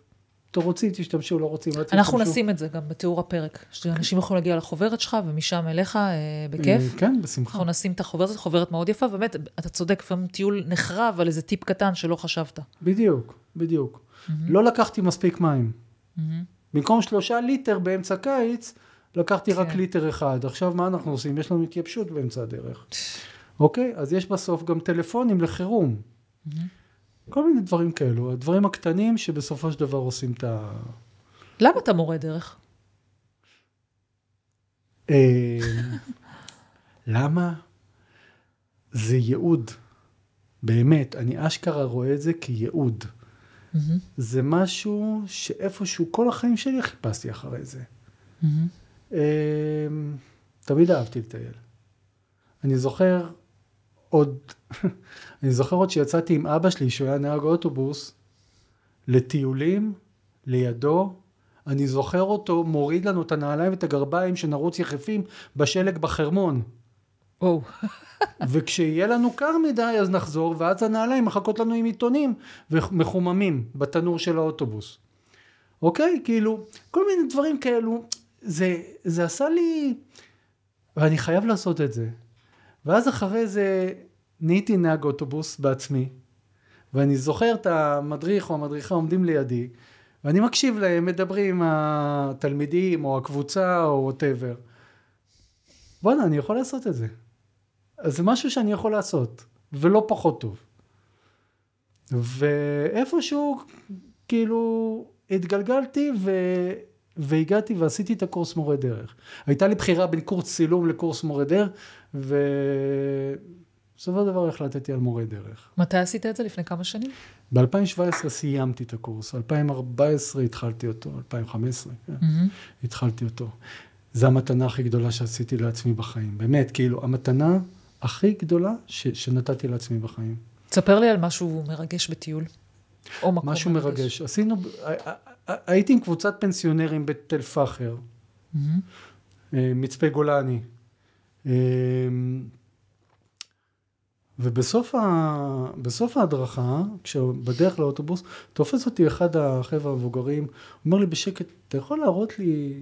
אתם 0.57 0.65
רוצים, 0.65 0.91
תשתמשו, 0.91 1.39
לא 1.39 1.45
רוצים, 1.45 1.73
לא 1.77 1.83
תשתמשו. 1.83 1.97
אנחנו 1.97 2.17
נשים 2.19 2.49
את 2.49 2.57
זה 2.57 2.67
גם 2.67 2.81
בתיאור 2.87 3.19
הפרק, 3.19 3.65
שאנשים 3.71 4.17
יכולים 4.17 4.43
להגיע 4.43 4.55
לחוברת 4.55 5.01
שלך 5.01 5.17
ומשם 5.27 5.65
אליך 5.67 5.95
אה, 5.95 6.11
בכיף. 6.49 6.93
אה, 6.93 6.99
כן, 6.99 7.21
בשמחה. 7.21 7.51
אנחנו 7.51 7.69
נשים 7.69 7.91
את 7.91 7.99
החוברת 7.99 8.29
הזאת, 8.29 8.39
חוברת 8.39 8.71
מאוד 8.71 8.89
יפה, 8.89 9.07
באמת, 9.07 9.35
אתה 9.59 9.69
צודק, 9.69 9.99
לפעמים 10.03 10.27
טיול 10.27 10.63
נחרב 10.67 11.15
על 11.19 11.27
איזה 11.27 11.41
טיפ 11.41 11.63
קטן 11.63 11.95
שלא 11.95 12.15
חשבת. 12.15 12.59
בדיוק, 12.81 13.39
בדיוק. 13.55 14.01
לא 14.47 14.63
לקחתי 14.63 15.01
מספיק 15.01 15.39
מים. 15.39 15.71
במקום 16.73 17.01
שלושה 17.01 17.41
ליטר 17.41 17.79
באמצע 17.79 18.15
קיץ, 18.15 18.73
לקחתי 19.15 19.53
רק 19.53 19.69
כן. 19.71 19.77
ליטר 19.77 20.09
אחד. 20.09 20.45
עכשיו 20.45 20.73
מה 20.75 20.87
אנחנו 20.87 21.11
עושים? 21.11 21.37
יש 21.37 21.51
לנו 21.51 21.63
התייבשות 21.63 22.11
באמצע 22.11 22.41
הדרך. 22.41 22.85
אוקיי? 23.59 23.93
אז 23.95 24.13
יש 24.13 24.25
בסוף 24.25 24.63
גם 24.63 24.79
טלפונים 24.79 25.41
לחירום. 25.41 25.95
כל 27.29 27.47
מיני 27.47 27.61
דברים 27.61 27.91
כאלו, 27.91 28.31
הדברים 28.31 28.65
הקטנים 28.65 29.17
שבסופו 29.17 29.71
של 29.71 29.79
דבר 29.79 29.97
עושים 29.97 30.31
את 30.31 30.43
ה... 30.43 30.71
למה 31.59 31.79
אתה 31.79 31.93
מורה 31.93 32.17
דרך? 32.17 32.57
אה, 35.09 35.57
למה? 37.07 37.53
זה 38.91 39.17
ייעוד. 39.17 39.71
באמת, 40.63 41.15
אני 41.15 41.47
אשכרה 41.47 41.83
רואה 41.83 42.13
את 42.13 42.21
זה 42.21 42.33
כייעוד. 42.33 43.03
זה 44.17 44.41
משהו 44.43 45.23
שאיפשהו 45.27 46.11
כל 46.11 46.29
החיים 46.29 46.57
שלי 46.57 46.83
חיפשתי 46.83 47.31
אחרי 47.31 47.65
זה. 47.65 47.83
אה, 49.13 49.87
תמיד 50.61 50.91
אהבתי 50.91 51.19
לטייל. 51.19 51.53
אני 52.63 52.77
זוכר 52.77 53.29
עוד, 54.09 54.37
אני 55.43 55.51
זוכר 55.51 55.75
עוד 55.75 55.89
שיצאתי 55.89 56.35
עם 56.35 56.47
אבא 56.47 56.69
שלי, 56.69 56.89
שהוא 56.89 57.07
היה 57.07 57.17
נהג 57.17 57.41
אוטובוס, 57.41 58.13
לטיולים, 59.07 59.93
לידו. 60.45 61.13
אני 61.67 61.87
זוכר 61.87 62.21
אותו 62.21 62.63
מוריד 62.63 63.05
לנו 63.05 63.21
את 63.21 63.31
הנעליים 63.31 63.71
ואת 63.71 63.83
הגרביים 63.83 64.35
שנרוץ 64.35 64.79
יחפים 64.79 65.23
בשלג 65.55 65.97
בחרמון. 65.97 66.61
או, 67.41 67.61
וכשיהיה 68.49 69.07
לנו 69.07 69.33
קר 69.33 69.57
מדי 69.57 69.97
אז 70.01 70.09
נחזור, 70.09 70.55
ואז 70.57 70.83
הנעליים 70.83 71.25
מחכות 71.25 71.59
לנו 71.59 71.73
עם 71.73 71.85
עיתונים 71.85 72.33
ומחוממים 72.71 73.65
בתנור 73.75 74.19
של 74.19 74.37
האוטובוס. 74.37 74.97
אוקיי? 75.81 76.21
כאילו, 76.23 76.65
כל 76.91 77.03
מיני 77.07 77.29
דברים 77.29 77.59
כאלו, 77.59 78.03
זה, 78.41 78.81
זה 79.03 79.23
עשה 79.23 79.49
לי, 79.49 79.97
ואני 80.97 81.17
חייב 81.17 81.45
לעשות 81.45 81.81
את 81.81 81.93
זה. 81.93 82.09
ואז 82.87 83.09
אחרי 83.09 83.47
זה 83.47 83.93
נהייתי 84.41 84.77
נהג 84.77 85.03
אוטובוס 85.03 85.59
בעצמי, 85.59 86.09
ואני 86.93 87.17
זוכר 87.17 87.53
את 87.53 87.65
המדריך 87.65 88.49
או 88.49 88.55
המדריכה 88.55 88.95
עומדים 88.95 89.25
לידי, 89.25 89.69
ואני 90.23 90.39
מקשיב 90.39 90.77
להם, 90.77 91.05
מדברים 91.05 91.55
עם 91.55 91.61
התלמידים 91.65 93.05
או 93.05 93.17
הקבוצה 93.17 93.83
או 93.83 94.03
whatever. 94.03 94.55
בואנה, 96.01 96.23
אני 96.23 96.37
יכול 96.37 96.55
לעשות 96.55 96.87
את 96.87 96.95
זה. 96.95 97.07
אז 97.97 98.17
זה 98.17 98.23
משהו 98.23 98.51
שאני 98.51 98.71
יכול 98.71 98.91
לעשות, 98.91 99.45
ולא 99.73 100.05
פחות 100.07 100.41
טוב. 100.41 100.59
ואיפשהו, 102.11 103.59
כאילו, 104.27 105.05
התגלגלתי 105.29 106.11
ו... 106.19 106.31
והגעתי 107.17 107.73
ועשיתי 107.73 108.13
את 108.13 108.23
הקורס 108.23 108.55
מורה 108.55 108.75
דרך. 108.75 109.15
הייתה 109.45 109.67
לי 109.67 109.75
בחירה 109.75 110.07
בין 110.07 110.21
קורס 110.21 110.45
צילום 110.55 110.87
לקורס 110.89 111.23
מורה 111.23 111.43
דרך, 111.43 111.69
ובסופו 112.13 112.29
של 114.19 114.31
דבר 114.31 114.47
החלטתי 114.47 114.93
על 114.93 114.99
מורה 114.99 115.25
דרך. 115.25 115.69
מתי 115.77 115.97
עשית 115.97 116.25
את 116.25 116.35
זה? 116.35 116.43
לפני 116.43 116.63
כמה 116.63 116.83
שנים? 116.83 117.11
ב-2017 117.51 118.29
סיימתי 118.29 118.83
את 118.83 118.93
הקורס, 118.93 119.35
2014 119.35 120.43
התחלתי 120.43 120.87
אותו, 120.87 121.11
2015, 121.17 121.93
כן, 122.07 122.13
התחלתי 122.83 123.25
אותו. 123.25 123.49
זו 124.13 124.27
המתנה 124.27 124.65
הכי 124.65 124.83
גדולה 124.83 125.11
שעשיתי 125.11 125.57
לעצמי 125.57 125.93
בחיים, 125.93 126.37
באמת, 126.37 126.71
כאילו, 126.71 127.03
המתנה 127.03 127.59
הכי 128.01 128.31
גדולה 128.41 128.73
ש- 128.87 129.07
שנתתי 129.07 129.67
לעצמי 129.67 129.99
בחיים. 129.99 130.35
תספר 130.69 130.99
לי 130.99 131.09
על 131.09 131.17
משהו 131.17 131.63
מרגש 131.67 132.09
בטיול. 132.09 132.43
או 133.23 133.31
מקום 133.31 133.49
משהו 133.49 133.71
מרגש. 133.71 134.21
עשינו, 134.21 134.55
ה- 134.83 135.09
ה- 135.09 135.13
הייתי 135.47 135.93
עם 135.93 135.99
קבוצת 135.99 136.35
פנסיונרים 136.39 137.05
בתל 137.05 137.41
פחר, 137.41 137.95
מהמם. 138.53 138.79
אה, 139.53 139.71
מצפה 139.75 140.09
גולני, 140.09 140.59
אמ, 141.45 141.51
ובסוף 144.39 144.95
ה... 144.95 145.65
בסוף 145.81 146.17
ההדרכה, 146.17 146.81
כשבדרך 147.03 147.79
לאוטובוס, 147.79 148.23
תופס 148.53 148.85
אותי 148.85 149.07
אחד 149.07 149.35
החבר'ה 149.35 149.91
המבוגרים, 149.91 150.47
אומר 150.85 150.97
לי 150.97 151.05
בשקט, 151.05 151.45
אתה 151.67 151.77
יכול 151.77 151.99
להראות 151.99 152.39
לי 152.39 152.81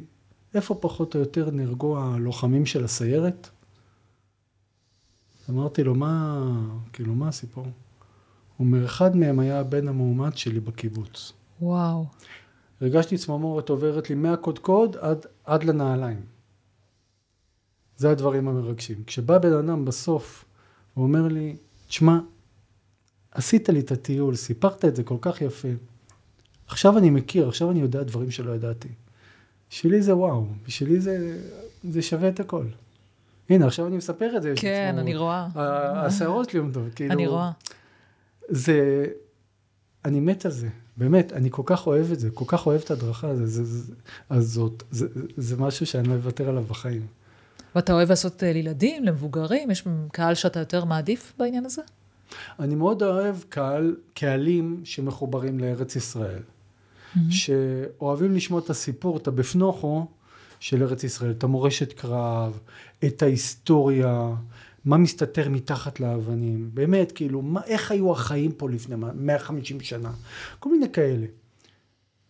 איפה 0.56 0.76
פחות 0.82 1.16
או 1.16 1.20
יותר 1.20 1.52
נהרגו 1.52 2.00
הלוחמים 2.00 2.66
של 2.66 2.84
הסיירת? 2.84 3.50
אמרתי 5.50 5.84
לו, 5.84 5.96
מה, 5.96 6.42
כאילו, 6.94 7.16
מה 7.16 7.28
הסיפור? 7.28 7.64
הוא 7.64 8.68
אומר, 8.68 8.86
אחד 8.86 9.16
מהם 9.16 9.40
היה 9.40 9.60
הבן 9.60 9.88
המאומץ 9.88 10.36
שלי 10.36 10.60
בקיבוץ. 10.60 11.34
וואו. 11.62 12.06
הרגשתי 12.82 13.18
צמרמורת 13.18 13.70
עוברת 13.70 14.10
לי 14.10 14.16
מהקודקוד 14.16 14.98
עד, 14.98 15.26
עד 15.44 15.64
לנעליים. 15.64 16.22
זה 17.98 18.12
הדברים 18.12 18.48
המרגשים. 18.48 19.04
כשבא 19.08 19.38
בן 19.38 19.54
אדם 19.54 19.86
בסוף 19.86 20.46
ואומר 20.98 21.28
לי, 21.28 21.56
תשמע, 21.88 22.20
עשית 23.32 23.70
לי 23.70 23.80
את 23.80 23.92
הטיול, 23.92 24.36
סיפרת 24.36 24.86
את 24.86 24.96
זה 24.96 25.04
כל 25.04 25.18
כך 25.22 25.42
יפה. 25.42 25.68
עכשיו 26.68 26.98
אני 26.98 27.10
מכיר, 27.10 27.48
עכשיו 27.48 27.72
אני 27.72 27.80
יודע 27.80 28.04
דברים 28.04 28.32
שלא 28.32 28.52
ידעתי. 28.52 28.90
בשבילי 29.70 30.02
זה 30.02 30.16
וואו, 30.16 30.46
בשבילי 30.68 31.00
זה, 31.00 31.42
זה 31.84 32.02
שווה 32.02 32.30
את 32.30 32.40
הכל. 32.40 32.66
הנה, 33.50 33.66
עכשיו 33.66 33.88
אני 33.88 33.98
מספר 33.98 34.38
את 34.38 34.42
זה. 34.42 34.54
כן, 34.56 34.96
אני 34.98 35.16
רואה. 35.16 35.48
השערות 36.06 36.50
שלי 36.50 36.60
עומדות, 36.60 36.94
כאילו... 36.96 37.14
אני 37.14 37.28
רואה. 37.28 37.52
זה... 38.50 39.06
אני 40.06 40.20
מת 40.20 40.46
על 40.46 40.52
זה, 40.52 40.70
באמת, 40.98 41.34
אני 41.34 41.50
כל 41.52 41.62
כך 41.66 41.88
אוהב 41.88 42.12
את 42.12 42.20
זה, 42.20 42.30
כל 42.34 42.46
כך 42.48 42.66
אוהב 42.66 42.82
את 42.82 42.92
ההדרכה 42.92 43.28
הזאת, 44.30 44.84
זה, 44.92 45.08
זה, 45.08 45.22
זה 45.38 45.58
משהו 45.58 45.86
שאני 45.86 46.08
לא 46.08 46.14
אוותר 46.14 46.50
עליו 46.50 46.64
בחיים. 46.64 47.08
ואתה 47.76 47.94
אוהב 47.94 48.10
לעשות 48.10 48.44
אה, 48.44 48.54
לילדים, 48.54 49.04
למבוגרים? 49.04 49.72
יש 49.72 49.84
קהל 50.12 50.36
שאתה 50.36 50.60
יותר 50.60 50.86
מעדיף 50.86 51.34
בעניין 51.38 51.66
הזה? 51.66 51.82
אני 52.60 52.76
מאוד 52.76 53.04
אוהב 53.04 53.36
קהל, 53.50 53.96
קהלים 54.14 54.82
שמחוברים 54.84 55.60
לארץ 55.60 55.96
ישראל. 55.96 56.40
Mm-hmm. 56.40 57.20
שאוהבים 57.30 58.36
לשמוע 58.36 58.60
את 58.60 58.70
הסיפור, 58.70 59.18
את 59.18 59.28
הבפנוכו 59.28 60.08
של 60.60 60.84
ארץ 60.84 61.04
ישראל, 61.04 61.32
את 61.32 61.44
המורשת 61.44 61.94
קרב, 61.94 62.60
את 63.06 63.22
ההיסטוריה, 63.22 64.30
מה 64.86 64.98
מסתתר 64.98 65.50
מתחת 65.50 66.00
לאבנים, 66.00 66.70
באמת, 66.74 67.12
כאילו, 67.12 67.42
מה, 67.42 67.62
איך 67.66 67.92
היו 67.92 68.12
החיים 68.12 68.52
פה 68.52 68.70
לפני 68.70 68.96
150 69.16 69.80
שנה, 69.80 70.12
כל 70.60 70.70
מיני 70.70 70.92
כאלה. 70.92 71.26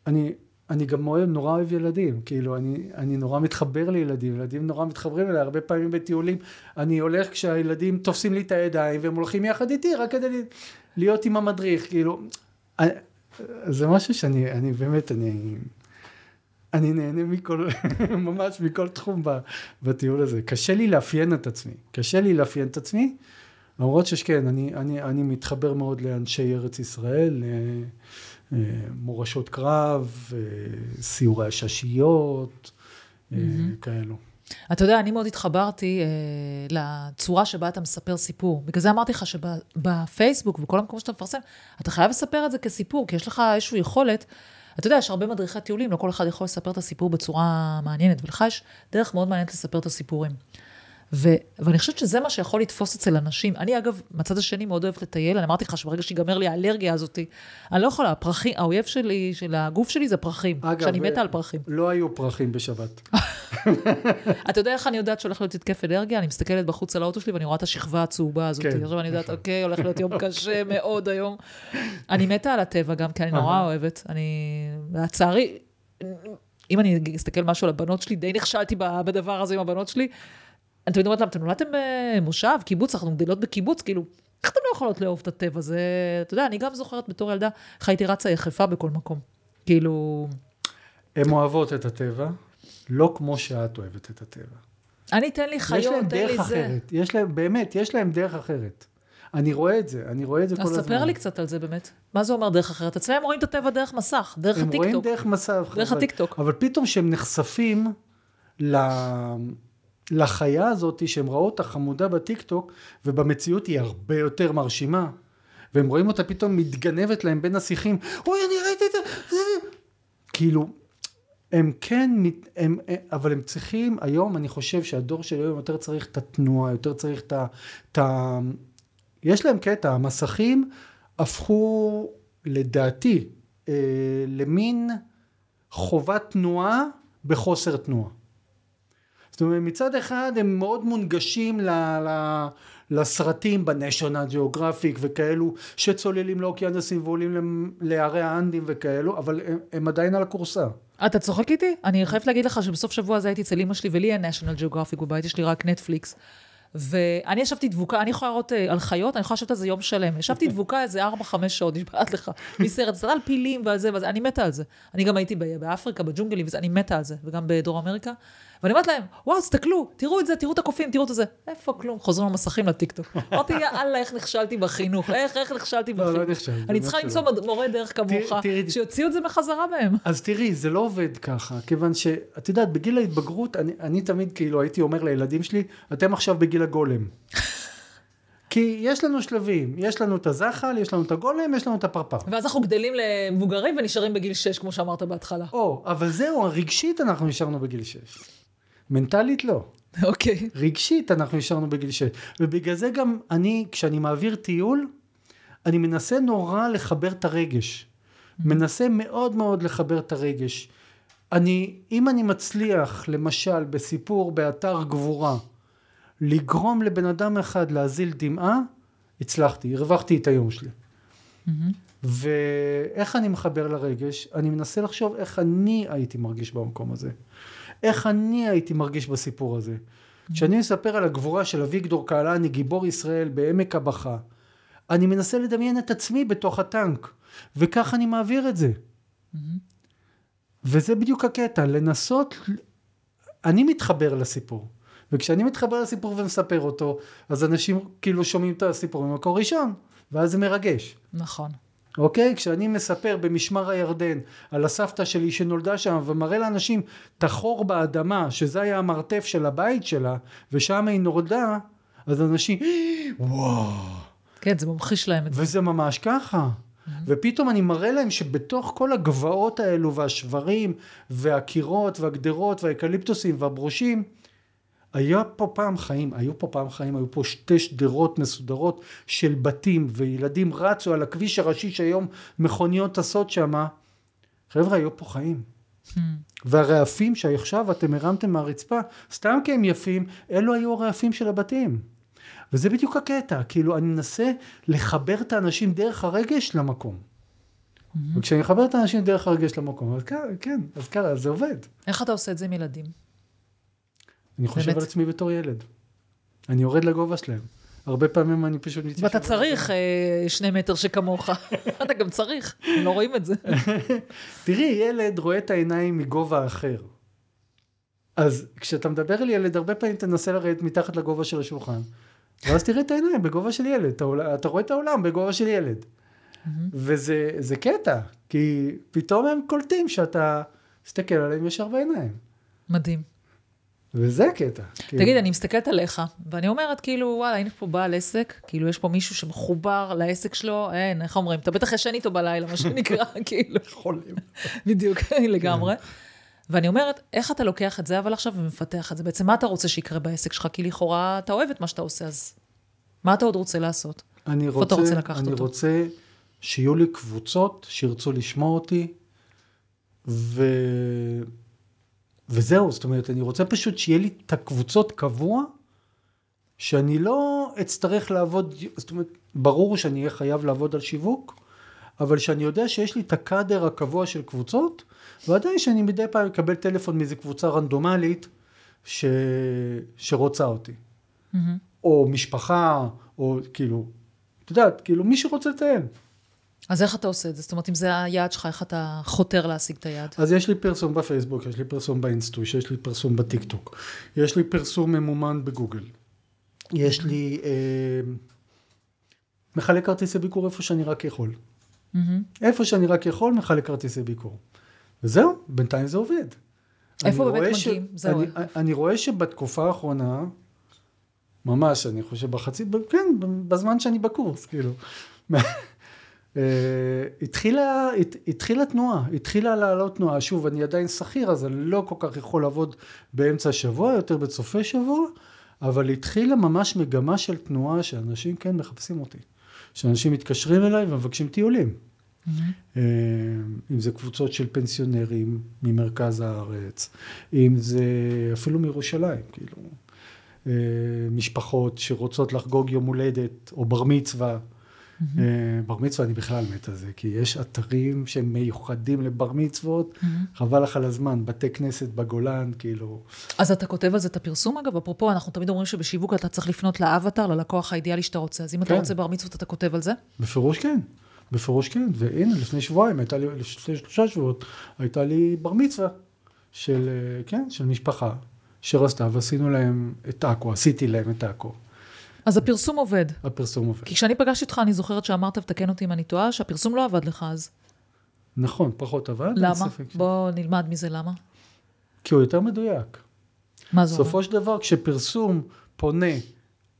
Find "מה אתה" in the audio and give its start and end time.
349.26-349.48, 353.04-353.26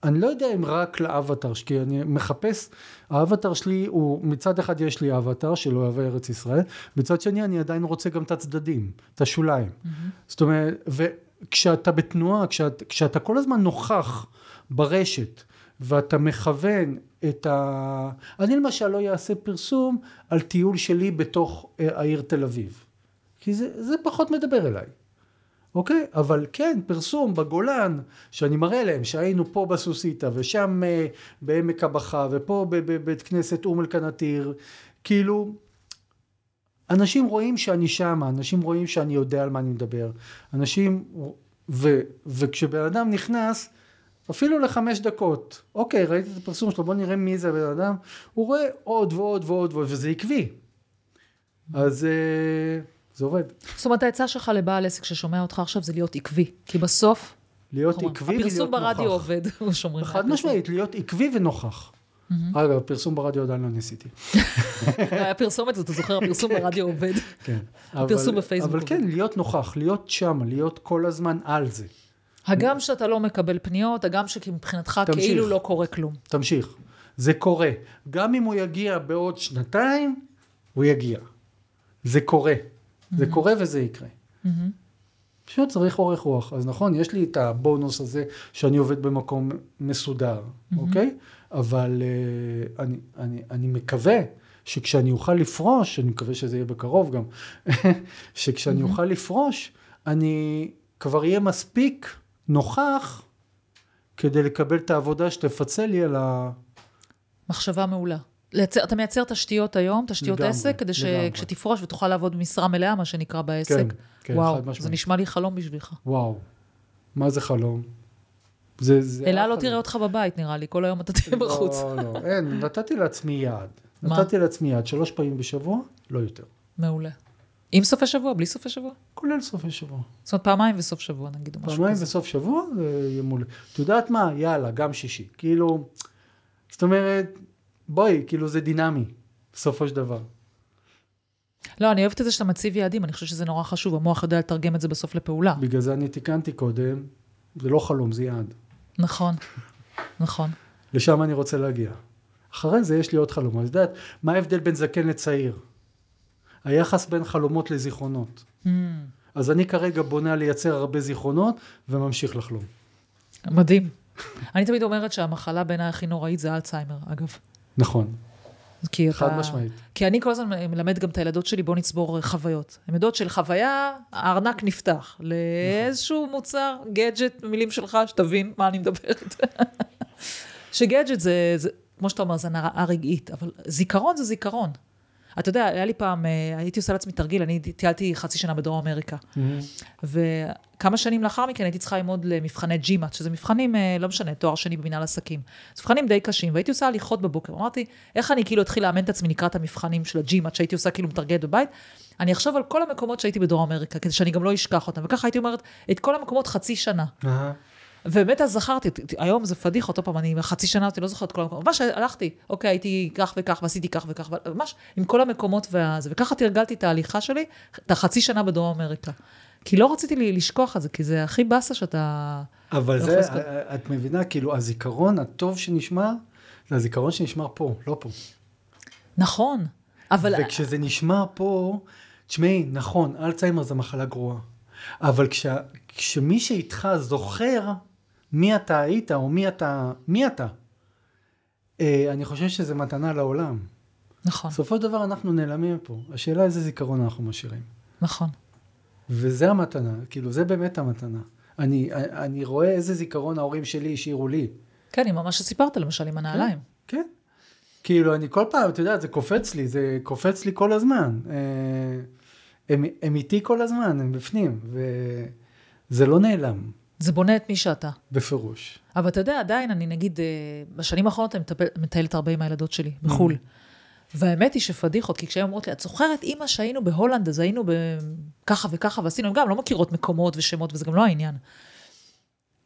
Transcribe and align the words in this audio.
אני 0.04 0.20
לא 0.20 0.28
יודע 0.28 0.46
אם 0.56 0.66
רק 0.66 1.00
לאבטר, 1.00 1.54
כי 1.54 1.82
אני 1.82 2.04
מחפש, 2.04 2.70
האבטר 3.10 3.54
שלי 3.54 3.86
הוא, 3.86 4.26
מצד 4.26 4.60
אחד 4.60 4.82
יש 4.82 5.02
לי 5.02 5.18
אבטר 5.18 5.56
של 5.56 5.78
אוהבי 5.78 6.02
ארץ 6.02 6.30
ישראל, 6.30 6.62
מצד 6.98 7.22
שני 7.22 7.44
אני 7.44 7.60
עדיין 7.60 7.84
רוצה 7.84 8.10
גם 8.10 8.24
את 8.24 8.32
הצדדים, 8.32 8.92
את 9.16 9.22
השוליים. 9.22 9.70
זאת 10.28 10.42
אומרת, 10.42 10.88
וכשאתה 10.88 11.92
בתנועה, 11.92 12.48
כשאת, 12.48 12.84
כשאתה 12.90 13.20
כל 13.20 13.38
הזמן 13.38 13.62
נוכח 13.62 14.26
ברשת, 14.70 15.44
ואתה 15.80 16.18
מכוון 16.18 16.98
את 17.30 17.46
ה... 17.46 18.10
אני 18.40 18.56
למשל 18.56 18.88
לא 18.88 19.10
אעשה 19.10 19.36
פרסום 19.36 19.98
על 20.30 20.42
טיול 20.42 20.78
שלי 20.78 21.12
בתוך 21.12 21.70
אה, 21.80 22.00
העיר 22.00 22.22
תל 22.22 22.44
אביב, 22.44 22.86
כי 23.40 23.54
זה, 23.54 23.84
זה 23.84 23.96
פחות 24.04 24.32
מדבר 24.32 24.68
אליי. 24.68 24.86
אוקיי? 25.76 26.06
אבל 26.14 26.46
כן, 26.54 26.80
פרסום 26.88 27.34
בגולן, 27.34 28.00
שאני 28.32 28.56
מראה 28.56 28.84
להם 28.84 29.04
שהיינו 29.04 29.54
פה 29.54 29.66
בסוסיתא, 29.66 30.30
ושם 30.34 30.84
אה, 30.86 31.08
בעמק 31.42 31.84
הבכה, 31.84 32.28
ופה 32.32 32.66
בבית 32.70 33.22
כנסת 33.22 33.66
אום 33.66 33.80
אל-קנאטיר, 33.80 34.54
כאילו, 35.04 35.54
אנשים 36.90 37.26
רואים 37.26 37.58
שאני 37.58 37.88
שם, 37.88 38.24
אנשים 38.30 38.62
רואים 38.62 38.88
שאני 38.88 39.14
יודע 39.14 39.44
על 39.44 39.50
מה 39.50 39.60
אני 39.60 39.70
מדבר, 39.70 40.12
אנשים, 40.54 41.04
ו, 41.70 42.02
וכשבן 42.26 42.80
אדם 42.86 43.10
נכנס, 43.10 43.70
אפילו 44.30 44.60
לחמש 44.60 45.00
דקות, 45.00 45.62
אוקיי, 45.76 46.06
ראיתי 46.06 46.30
את 46.32 46.38
הפרסום 46.38 46.72
שלו, 46.72 46.84
בוא 46.84 46.94
נראה 46.94 47.16
מי 47.16 47.38
זה 47.38 47.50
הבן 47.50 47.80
אדם, 47.80 47.96
הוא 48.34 48.46
רואה 48.46 48.68
עוד 48.84 49.14
ועוד 49.14 49.44
ועוד, 49.44 49.74
ועוד 49.74 49.92
וזה 49.92 50.10
עקבי. 50.10 50.50
אז... 51.74 52.06
אה, 52.06 52.82
זה 53.16 53.26
עובד. 53.26 53.44
זאת 53.76 53.86
אומרת, 53.86 54.04
העצה 54.04 54.28
שלך 54.28 54.52
לבעל 54.56 54.86
עסק 54.86 55.04
ששומע 55.04 55.42
אותך 55.42 55.60
עכשיו 55.60 55.84
זה 55.84 55.94
להיות 55.94 56.16
עקבי, 56.16 56.52
כי 56.66 56.78
בסוף... 56.78 57.34
להיות 57.74 58.04
עקבי 58.04 58.36
ולהיות 58.36 58.42
נוכח. 58.42 58.68
הפרסום 58.68 58.72
ברדיו 58.72 59.12
עובד, 59.12 59.42
שומרים. 59.72 60.06
חד 60.06 60.30
משמעית, 60.30 60.70
להיות 60.70 60.96
עקבי 60.96 61.32
ונוכח. 61.36 61.92
אגב, 62.54 62.80
פרסום 62.80 63.16
ברדיו 63.16 63.44
עדיין 63.44 63.62
לא 63.62 63.70
ניסיתי. 63.70 64.10
הפרסומת, 65.32 65.80
אתה 65.80 65.94
זוכר, 65.94 66.18
הפרסום 66.18 66.52
ברדיו 66.52 66.86
עובד. 66.86 67.14
כן. 67.44 67.60
הפרסום 67.94 68.36
בפייסבוק 68.36 68.74
אבל 68.74 68.84
כן, 68.86 69.04
להיות 69.04 69.38
נוכח, 69.38 69.78
להיות 69.78 70.10
שם, 70.10 70.42
להיות 70.46 70.80
כל 70.84 71.06
הזמן 71.06 71.38
על 71.44 71.70
זה. 71.70 71.86
הגם 72.48 72.80
שאתה 72.80 73.08
לא 73.08 73.20
מקבל 73.20 73.60
פניות, 73.62 74.06
הגם 74.06 74.28
שמבחינתך 74.28 75.02
כאילו 75.14 75.48
לא 75.48 75.60
קורה 75.64 75.88
כלום. 75.88 76.14
תמשיך. 76.24 76.76
זה 77.18 77.34
קורה. 77.34 77.72
גם 78.10 78.36
אם 78.36 78.44
הוא 78.44 78.56
יגיע 78.56 79.00
בעוד 79.00 79.38
שנתיים, 79.38 80.26
הוא 80.74 80.86
יגיע. 80.86 81.20
זה 82.04 82.22
קורה. 82.22 82.54
זה 83.18 83.26
קורה 83.26 83.54
וזה 83.60 83.82
יקרה. 83.82 84.08
פשוט 85.46 85.70
צריך 85.70 86.00
אורך 86.00 86.20
רוח. 86.20 86.54
אז 86.54 86.68
נכון, 86.68 86.96
יש 86.96 87.12
לי 87.12 87.24
את 87.24 87.38
הבונוס 87.38 88.02
הזה 88.02 88.24
שאני 88.54 88.78
עובד 88.78 89.02
במקום 89.02 89.50
מסודר, 89.80 90.42
אוקיי? 90.78 91.16
אבל 91.52 92.02
uh, 92.02 92.82
אני, 92.82 92.98
אני, 93.18 93.42
אני 93.52 93.68
מקווה 93.68 94.20
שכשאני 94.66 95.12
אוכל 95.12 95.34
לפרוש, 95.34 96.00
אני 96.00 96.10
מקווה 96.10 96.36
שזה 96.36 96.58
יהיה 96.58 96.66
בקרוב 96.66 97.16
גם, 97.16 97.24
שכשאני 98.34 98.82
אוכל 98.82 99.06
לפרוש, 99.06 99.72
אני 100.08 100.72
כבר 101.00 101.20
אהיה 101.20 101.40
מספיק 101.40 102.16
נוכח 102.48 103.22
כדי 104.18 104.44
לקבל 104.44 104.78
את 104.78 104.92
העבודה 104.92 105.32
שתפצה 105.32 105.86
לי 105.86 106.04
על 106.04 106.16
ה... 106.16 106.52
מחשבה 107.50 107.86
מעולה. 107.86 108.18
לייצר, 108.54 108.84
אתה 108.84 108.96
מייצר 108.96 109.24
תשתיות 109.24 109.76
היום, 109.76 110.06
תשתיות 110.08 110.40
לגמרי, 110.40 110.50
עסק, 110.50 110.80
כדי 110.80 110.94
שכשתפרוש 110.94 111.84
ותוכל 111.84 112.08
לעבוד 112.08 112.36
במשרה 112.36 112.68
מלאה, 112.68 112.96
מה 112.96 113.06
שנקרא 113.06 113.42
בעסק. 113.42 113.76
כן, 113.76 113.88
כן, 114.24 114.38
וואו, 114.38 114.56
חד 114.56 114.60
משמעית. 114.60 114.82
זה 114.82 114.90
נשמע 114.90 115.16
לי 115.16 115.26
חלום 115.26 115.56
בשבילך. 115.56 115.94
וואו, 116.06 116.38
מה 117.16 117.30
זה 117.30 117.42
חלום? 117.42 117.82
זה, 118.80 119.02
זה 119.02 119.26
אלה 119.26 119.48
לא 119.48 119.56
תראה 119.56 119.78
אותך 119.78 119.98
בבית, 120.02 120.38
נראה 120.38 120.58
לי, 120.58 120.66
כל 120.70 120.86
היום 120.86 121.02
אתה 121.02 121.14
תהיה 121.14 121.38
לא, 121.38 121.48
בחוץ. 121.48 121.76
לא, 121.82 121.96
לא, 121.96 122.20
אין, 122.26 122.60
נתתי 122.60 122.96
לעצמי 122.96 123.34
יעד. 123.34 123.70
נתתי 124.04 124.38
לעצמי 124.38 124.72
יעד, 124.72 124.88
שלוש 124.88 125.12
פעמים 125.12 125.38
בשבוע, 125.38 125.80
לא 126.10 126.20
יותר. 126.20 126.44
מעולה. 126.78 127.10
עם 127.76 127.84
סופי 127.84 128.08
שבוע, 128.08 128.34
בלי 128.34 128.46
סופי 128.46 128.70
שבוע? 128.70 128.92
כולל 129.14 129.42
סופי 129.42 129.72
שבוע. 129.72 130.00
זאת 130.24 130.34
אומרת, 130.34 130.44
פעמיים 130.44 130.76
וסוף 130.78 131.00
שבוע, 131.00 131.30
נגיד, 131.40 131.58
משהו 131.58 131.68
כזה. 131.68 131.78
פעמיים 131.78 131.98
וסוף 132.04 132.26
שבוע, 132.26 132.64
זה 132.76 132.84
יהיה 132.84 133.24
מול... 133.24 133.44
את 133.74 133.80
יודעת 133.80 134.10
מה? 134.10 134.32
יאללה, 134.36 134.72
גם 134.72 134.94
שישי. 134.94 135.28
כאילו, 135.38 135.90
זאת 136.72 136.84
אומרת, 136.84 137.40
בואי, 137.88 138.24
כאילו 138.28 138.48
זה 138.48 138.60
דינמי, 138.60 139.06
בסופו 139.54 139.88
של 139.88 139.96
דבר. 139.96 140.22
לא, 141.82 141.92
אני 141.92 142.02
אוהבת 142.02 142.22
את 142.22 142.26
זה 142.26 142.32
שאתה 142.32 142.44
מציב 142.44 142.76
יעדים, 142.78 143.04
אני 143.04 143.14
חושבת 143.14 143.30
שזה 143.30 143.46
נורא 143.46 143.64
חשוב, 143.64 143.96
המוח 143.96 144.24
יודע 144.24 144.40
לתרגם 144.40 144.76
את 144.76 144.82
זה 144.82 144.88
בסוף 144.88 145.16
לפעולה. 145.16 145.54
בגלל 145.54 145.82
זה 145.82 145.94
אני 145.94 146.08
תיקנתי 146.08 146.52
קודם, 146.52 147.04
זה 147.56 147.70
לא 147.70 147.80
חלום, 147.80 148.12
זה 148.12 148.24
יעד. 148.24 148.54
נכון, 149.00 149.36
נכון. 150.20 150.50
לשם 150.94 151.22
אני 151.22 151.34
רוצה 151.34 151.58
להגיע. 151.58 151.92
אחרי 152.54 152.84
זה 152.84 152.98
יש 152.98 153.12
לי 153.12 153.18
עוד 153.18 153.32
חלום. 153.32 153.60
את 153.60 153.66
יודעת, 153.66 153.90
מה 154.24 154.34
ההבדל 154.34 154.60
בין 154.60 154.76
זקן 154.76 155.08
לצעיר? 155.08 155.58
היחס 156.66 157.06
בין 157.06 157.24
חלומות 157.24 157.72
לזיכרונות. 157.72 158.44
Mm. 158.66 158.70
אז 159.36 159.52
אני 159.52 159.66
כרגע 159.66 160.02
בונה 160.02 160.36
לייצר 160.36 160.76
הרבה 160.76 161.00
זיכרונות 161.00 161.56
וממשיך 161.90 162.36
לחלום. 162.36 162.64
מדהים. 163.52 163.90
אני 164.56 164.66
תמיד 164.66 164.84
אומרת 164.84 165.12
שהמחלה 165.12 165.64
בעיניי 165.64 165.88
הכי 165.88 166.08
נוראית 166.08 166.40
זה 166.40 166.56
אלצהיימר, 166.56 166.98
אגב. 167.08 167.28
נכון. 167.78 168.16
כי 168.92 169.14
חד 169.14 169.28
אתה... 169.28 169.38
משמעית. 169.38 169.72
כי 169.96 170.08
אני 170.08 170.22
כל 170.22 170.32
הזמן 170.32 170.50
מלמד 170.72 171.00
גם 171.00 171.10
את 171.10 171.18
הילדות 171.18 171.46
שלי, 171.46 171.64
בואו 171.64 171.78
נצבור 171.78 172.22
חוויות. 172.22 172.78
הן 172.88 172.94
יודעות 172.94 173.16
של 173.16 173.30
חוויה, 173.30 173.94
הארנק 174.12 174.64
נפתח 174.64 175.18
לאיזשהו 175.20 176.22
נכון. 176.22 176.32
מוצר, 176.36 176.76
גאדג'ט, 176.94 177.44
מילים 177.44 177.72
שלך, 177.72 177.98
שתבין 178.08 178.54
מה 178.58 178.68
אני 178.68 178.78
מדברת. 178.78 179.36
שגאדג'ט 180.72 181.20
זה, 181.20 181.54
זה, 181.58 181.70
כמו 182.00 182.10
שאתה 182.10 182.22
אומר, 182.22 182.38
זה 182.38 182.50
נראה 182.50 182.86
רגעית, 182.88 183.32
אבל 183.32 183.52
זיכרון 183.68 184.18
זה 184.18 184.24
זיכרון. 184.24 184.70
אתה 185.40 185.50
יודע, 185.50 185.66
היה 185.66 185.86
לי 185.86 185.94
פעם, 185.94 186.26
אה, 186.26 186.58
הייתי 186.58 186.80
עושה 186.80 186.94
לעצמי 186.94 187.14
תרגיל, 187.14 187.42
אני 187.42 187.60
טיילתי 187.60 188.16
חצי 188.16 188.38
שנה 188.38 188.54
בדרום 188.54 188.88
אמריקה. 188.88 189.16
Mm-hmm. 189.16 190.04
וכמה 190.04 190.98
שנים 190.98 191.24
לאחר 191.24 191.46
מכן 191.46 191.64
הייתי 191.64 191.78
צריכה 191.78 191.98
ללמוד 191.98 192.26
למבחני 192.26 192.78
ג'ימאט, 192.78 193.14
שזה 193.14 193.30
מבחנים, 193.30 193.76
אה, 193.76 193.98
לא 194.00 194.08
משנה, 194.08 194.36
תואר 194.36 194.56
שני 194.56 194.78
במנהל 194.78 195.04
עסקים. 195.04 195.40
זה 195.76 195.82
מבחנים 195.82 196.08
די 196.08 196.20
קשים, 196.20 196.54
והייתי 196.54 196.72
עושה 196.72 196.88
הליכות 196.88 197.22
בבוקר. 197.22 197.54
אמרתי, 197.54 197.86
איך 198.16 198.32
אני 198.32 198.46
כאילו 198.46 198.62
אתחיל 198.62 198.84
לאמן 198.84 199.04
את 199.04 199.10
עצמי 199.10 199.30
לקראת 199.30 199.56
המבחנים 199.56 200.06
של 200.06 200.20
הג'ימאט, 200.20 200.56
שהייתי 200.56 200.76
עושה 200.76 200.92
כאילו 200.92 201.08
מתרגלת 201.08 201.42
בבית? 201.42 201.70
אני 202.20 202.32
אחשוב 202.32 202.56
על 202.56 202.64
כל 202.64 202.82
המקומות 202.84 203.20
שהייתי 203.20 203.40
בדרום 203.40 203.72
אמריקה, 203.72 204.00
כדי 204.00 204.14
שאני 204.14 204.32
גם 204.32 204.44
לא 204.44 204.54
אשכח 204.54 204.88
אותם. 204.88 205.02
וככה 205.06 205.28
הייתי 205.28 205.38
אומרת, 205.38 205.62
את 205.92 206.00
כל 206.00 206.16
המקומות 206.16 206.48
חצי 206.48 206.76
שנה. 206.76 207.06
Uh-huh. 207.24 207.28
ובאמת 208.06 208.42
אז 208.42 208.52
זכרתי, 208.52 208.90
היום 209.18 209.46
זה 209.46 209.56
פדיחה, 209.56 209.88
אותו 209.88 210.04
פעם, 210.04 210.18
אני 210.18 210.36
חצי 210.42 210.68
שנה 210.68 210.86
אותי, 210.86 211.02
לא 211.02 211.08
זוכרת 211.08 211.32
כל 211.32 211.42
המקומות, 211.42 211.66
ממש 211.66 211.82
הלכתי, 211.82 212.30
אוקיי, 212.50 212.70
הייתי 212.70 213.10
כך 213.16 213.34
וכך, 213.38 213.60
ועשיתי 213.64 213.90
כך 213.90 214.06
וכך, 214.10 214.30
ממש 214.56 214.76
עם 214.98 215.06
כל 215.06 215.22
המקומות 215.22 215.68
והזה, 215.72 216.10
וככה 216.12 216.36
תרגלתי 216.36 216.74
את 216.74 216.84
ההליכה 216.84 217.22
שלי, 217.22 217.46
את 217.86 217.92
החצי 217.92 218.22
שנה 218.22 218.44
בדרום 218.44 218.82
אמריקה. 218.82 219.12
כי 219.66 219.78
לא 219.78 219.94
רציתי 219.94 220.16
לי 220.16 220.32
לשכוח 220.32 220.78
את 220.78 220.82
זה, 220.82 220.90
כי 220.90 221.04
זה 221.04 221.24
הכי 221.24 221.44
באסה 221.44 221.74
שאתה... 221.74 222.42
אבל 222.72 222.98
לא 223.00 223.06
זה, 223.06 223.22
את 223.76 223.90
מבינה, 223.90 224.24
כאילו, 224.24 224.56
הזיכרון 224.56 225.20
הטוב 225.20 225.58
שנשמר, 225.58 226.12
זה 226.70 226.76
הזיכרון 226.76 227.12
שנשמר 227.12 227.48
פה, 227.54 227.76
לא 227.88 227.98
פה. 228.00 228.10
נכון, 229.18 229.66
אבל... 230.12 230.34
וכשזה 230.40 230.78
נשמר 230.78 231.26
פה, 231.34 231.80
תשמעי, 232.28 232.66
נכון, 232.72 233.16
אלצהיימר 233.20 233.64
זה 233.64 233.76
מחלה 233.76 234.06
גרועה. 234.06 234.38
אבל 235.02 235.28
כש, 235.28 235.46
כשמי 235.88 236.40
שאיתך 236.40 236.88
זוכר, 236.98 237.72
מי 238.32 238.56
אתה 238.56 238.80
היית 238.80 239.12
או 239.12 239.30
מי 239.30 239.48
אתה, 239.48 239.92
מי 240.08 240.28
אתה. 240.28 240.48
אה, 241.82 242.14
אני 242.14 242.26
חושב 242.26 242.48
שזה 242.48 242.76
מתנה 242.76 243.14
לעולם. 243.14 243.60
נכון. 244.26 244.52
בסופו 244.52 244.76
של 244.76 244.82
דבר 244.82 245.04
אנחנו 245.04 245.34
נעלמים 245.34 245.78
פה. 245.84 246.00
השאלה 246.14 246.44
איזה 246.44 246.62
זיכרון 246.62 247.02
אנחנו 247.02 247.24
משאירים. 247.24 247.62
נכון. 248.02 248.30
וזה 249.10 249.50
המתנה, 249.50 249.94
כאילו 250.10 250.32
זה 250.32 250.46
באמת 250.46 250.78
המתנה. 250.78 251.20
אני, 251.60 251.90
אני 251.94 252.46
רואה 252.46 252.72
איזה 252.72 252.94
זיכרון 252.94 253.40
ההורים 253.40 253.66
שלי 253.66 253.94
השאירו 253.94 254.28
לי. 254.28 254.48
כן, 254.92 255.08
עם 255.08 255.16
מה 255.16 255.32
שסיפרת 255.32 255.78
למשל, 255.78 256.08
עם 256.08 256.18
הנעליים. 256.18 256.58
כן, 256.88 256.98
כן. 256.98 257.08
כאילו 257.84 258.16
אני 258.16 258.28
כל 258.30 258.46
פעם, 258.50 258.70
אתה 258.70 258.82
יודע, 258.82 259.00
זה 259.00 259.08
קופץ 259.08 259.56
לי, 259.56 259.68
זה 259.68 260.00
קופץ 260.04 260.46
לי 260.46 260.52
כל 260.54 260.74
הזמן. 260.74 261.20
אה, 261.30 261.36
הם, 262.70 262.86
הם 263.02 263.16
איתי 263.16 263.40
כל 263.44 263.62
הזמן, 263.62 264.00
הם 264.02 264.12
בפנים, 264.12 264.60
וזה 265.90 266.06
לא 266.06 266.20
נעלם. 266.20 266.72
זה 267.00 267.12
בונה 267.12 267.36
את 267.36 267.50
מי 267.50 267.56
שאתה. 267.56 267.90
בפירוש. 268.12 268.80
אבל 268.96 269.08
אתה 269.08 269.20
יודע, 269.20 269.40
עדיין, 269.40 269.72
אני 269.72 269.88
נגיד, 269.88 270.20
אה, 270.20 270.26
בשנים 270.76 271.06
האחרונות 271.06 271.36
אני 271.36 271.44
מטיילת 271.78 272.14
הרבה 272.14 272.32
עם 272.32 272.42
הילדות 272.42 272.72
שלי, 272.72 272.92
בחו"ל. 273.04 273.34
Mm. 273.34 273.38
והאמת 274.14 274.54
היא 274.54 274.62
שפדיחות, 274.62 275.18
כי 275.18 275.28
כשהן 275.28 275.44
אומרות 275.44 275.68
לי, 275.68 275.74
את 275.74 275.80
זוכרת, 275.80 276.24
אימא, 276.24 276.48
שהיינו 276.48 276.84
בהולנד, 276.84 277.30
אז 277.30 277.40
היינו 277.40 277.64
ככה 278.48 278.68
וככה, 278.72 279.02
ועשינו, 279.02 279.28
הן 279.28 279.34
גם 279.34 279.50
לא 279.50 279.56
מכירות 279.56 279.92
מקומות 279.92 280.38
ושמות, 280.38 280.74
וזה 280.74 280.86
גם 280.86 280.96
לא 280.96 281.06
העניין. 281.06 281.36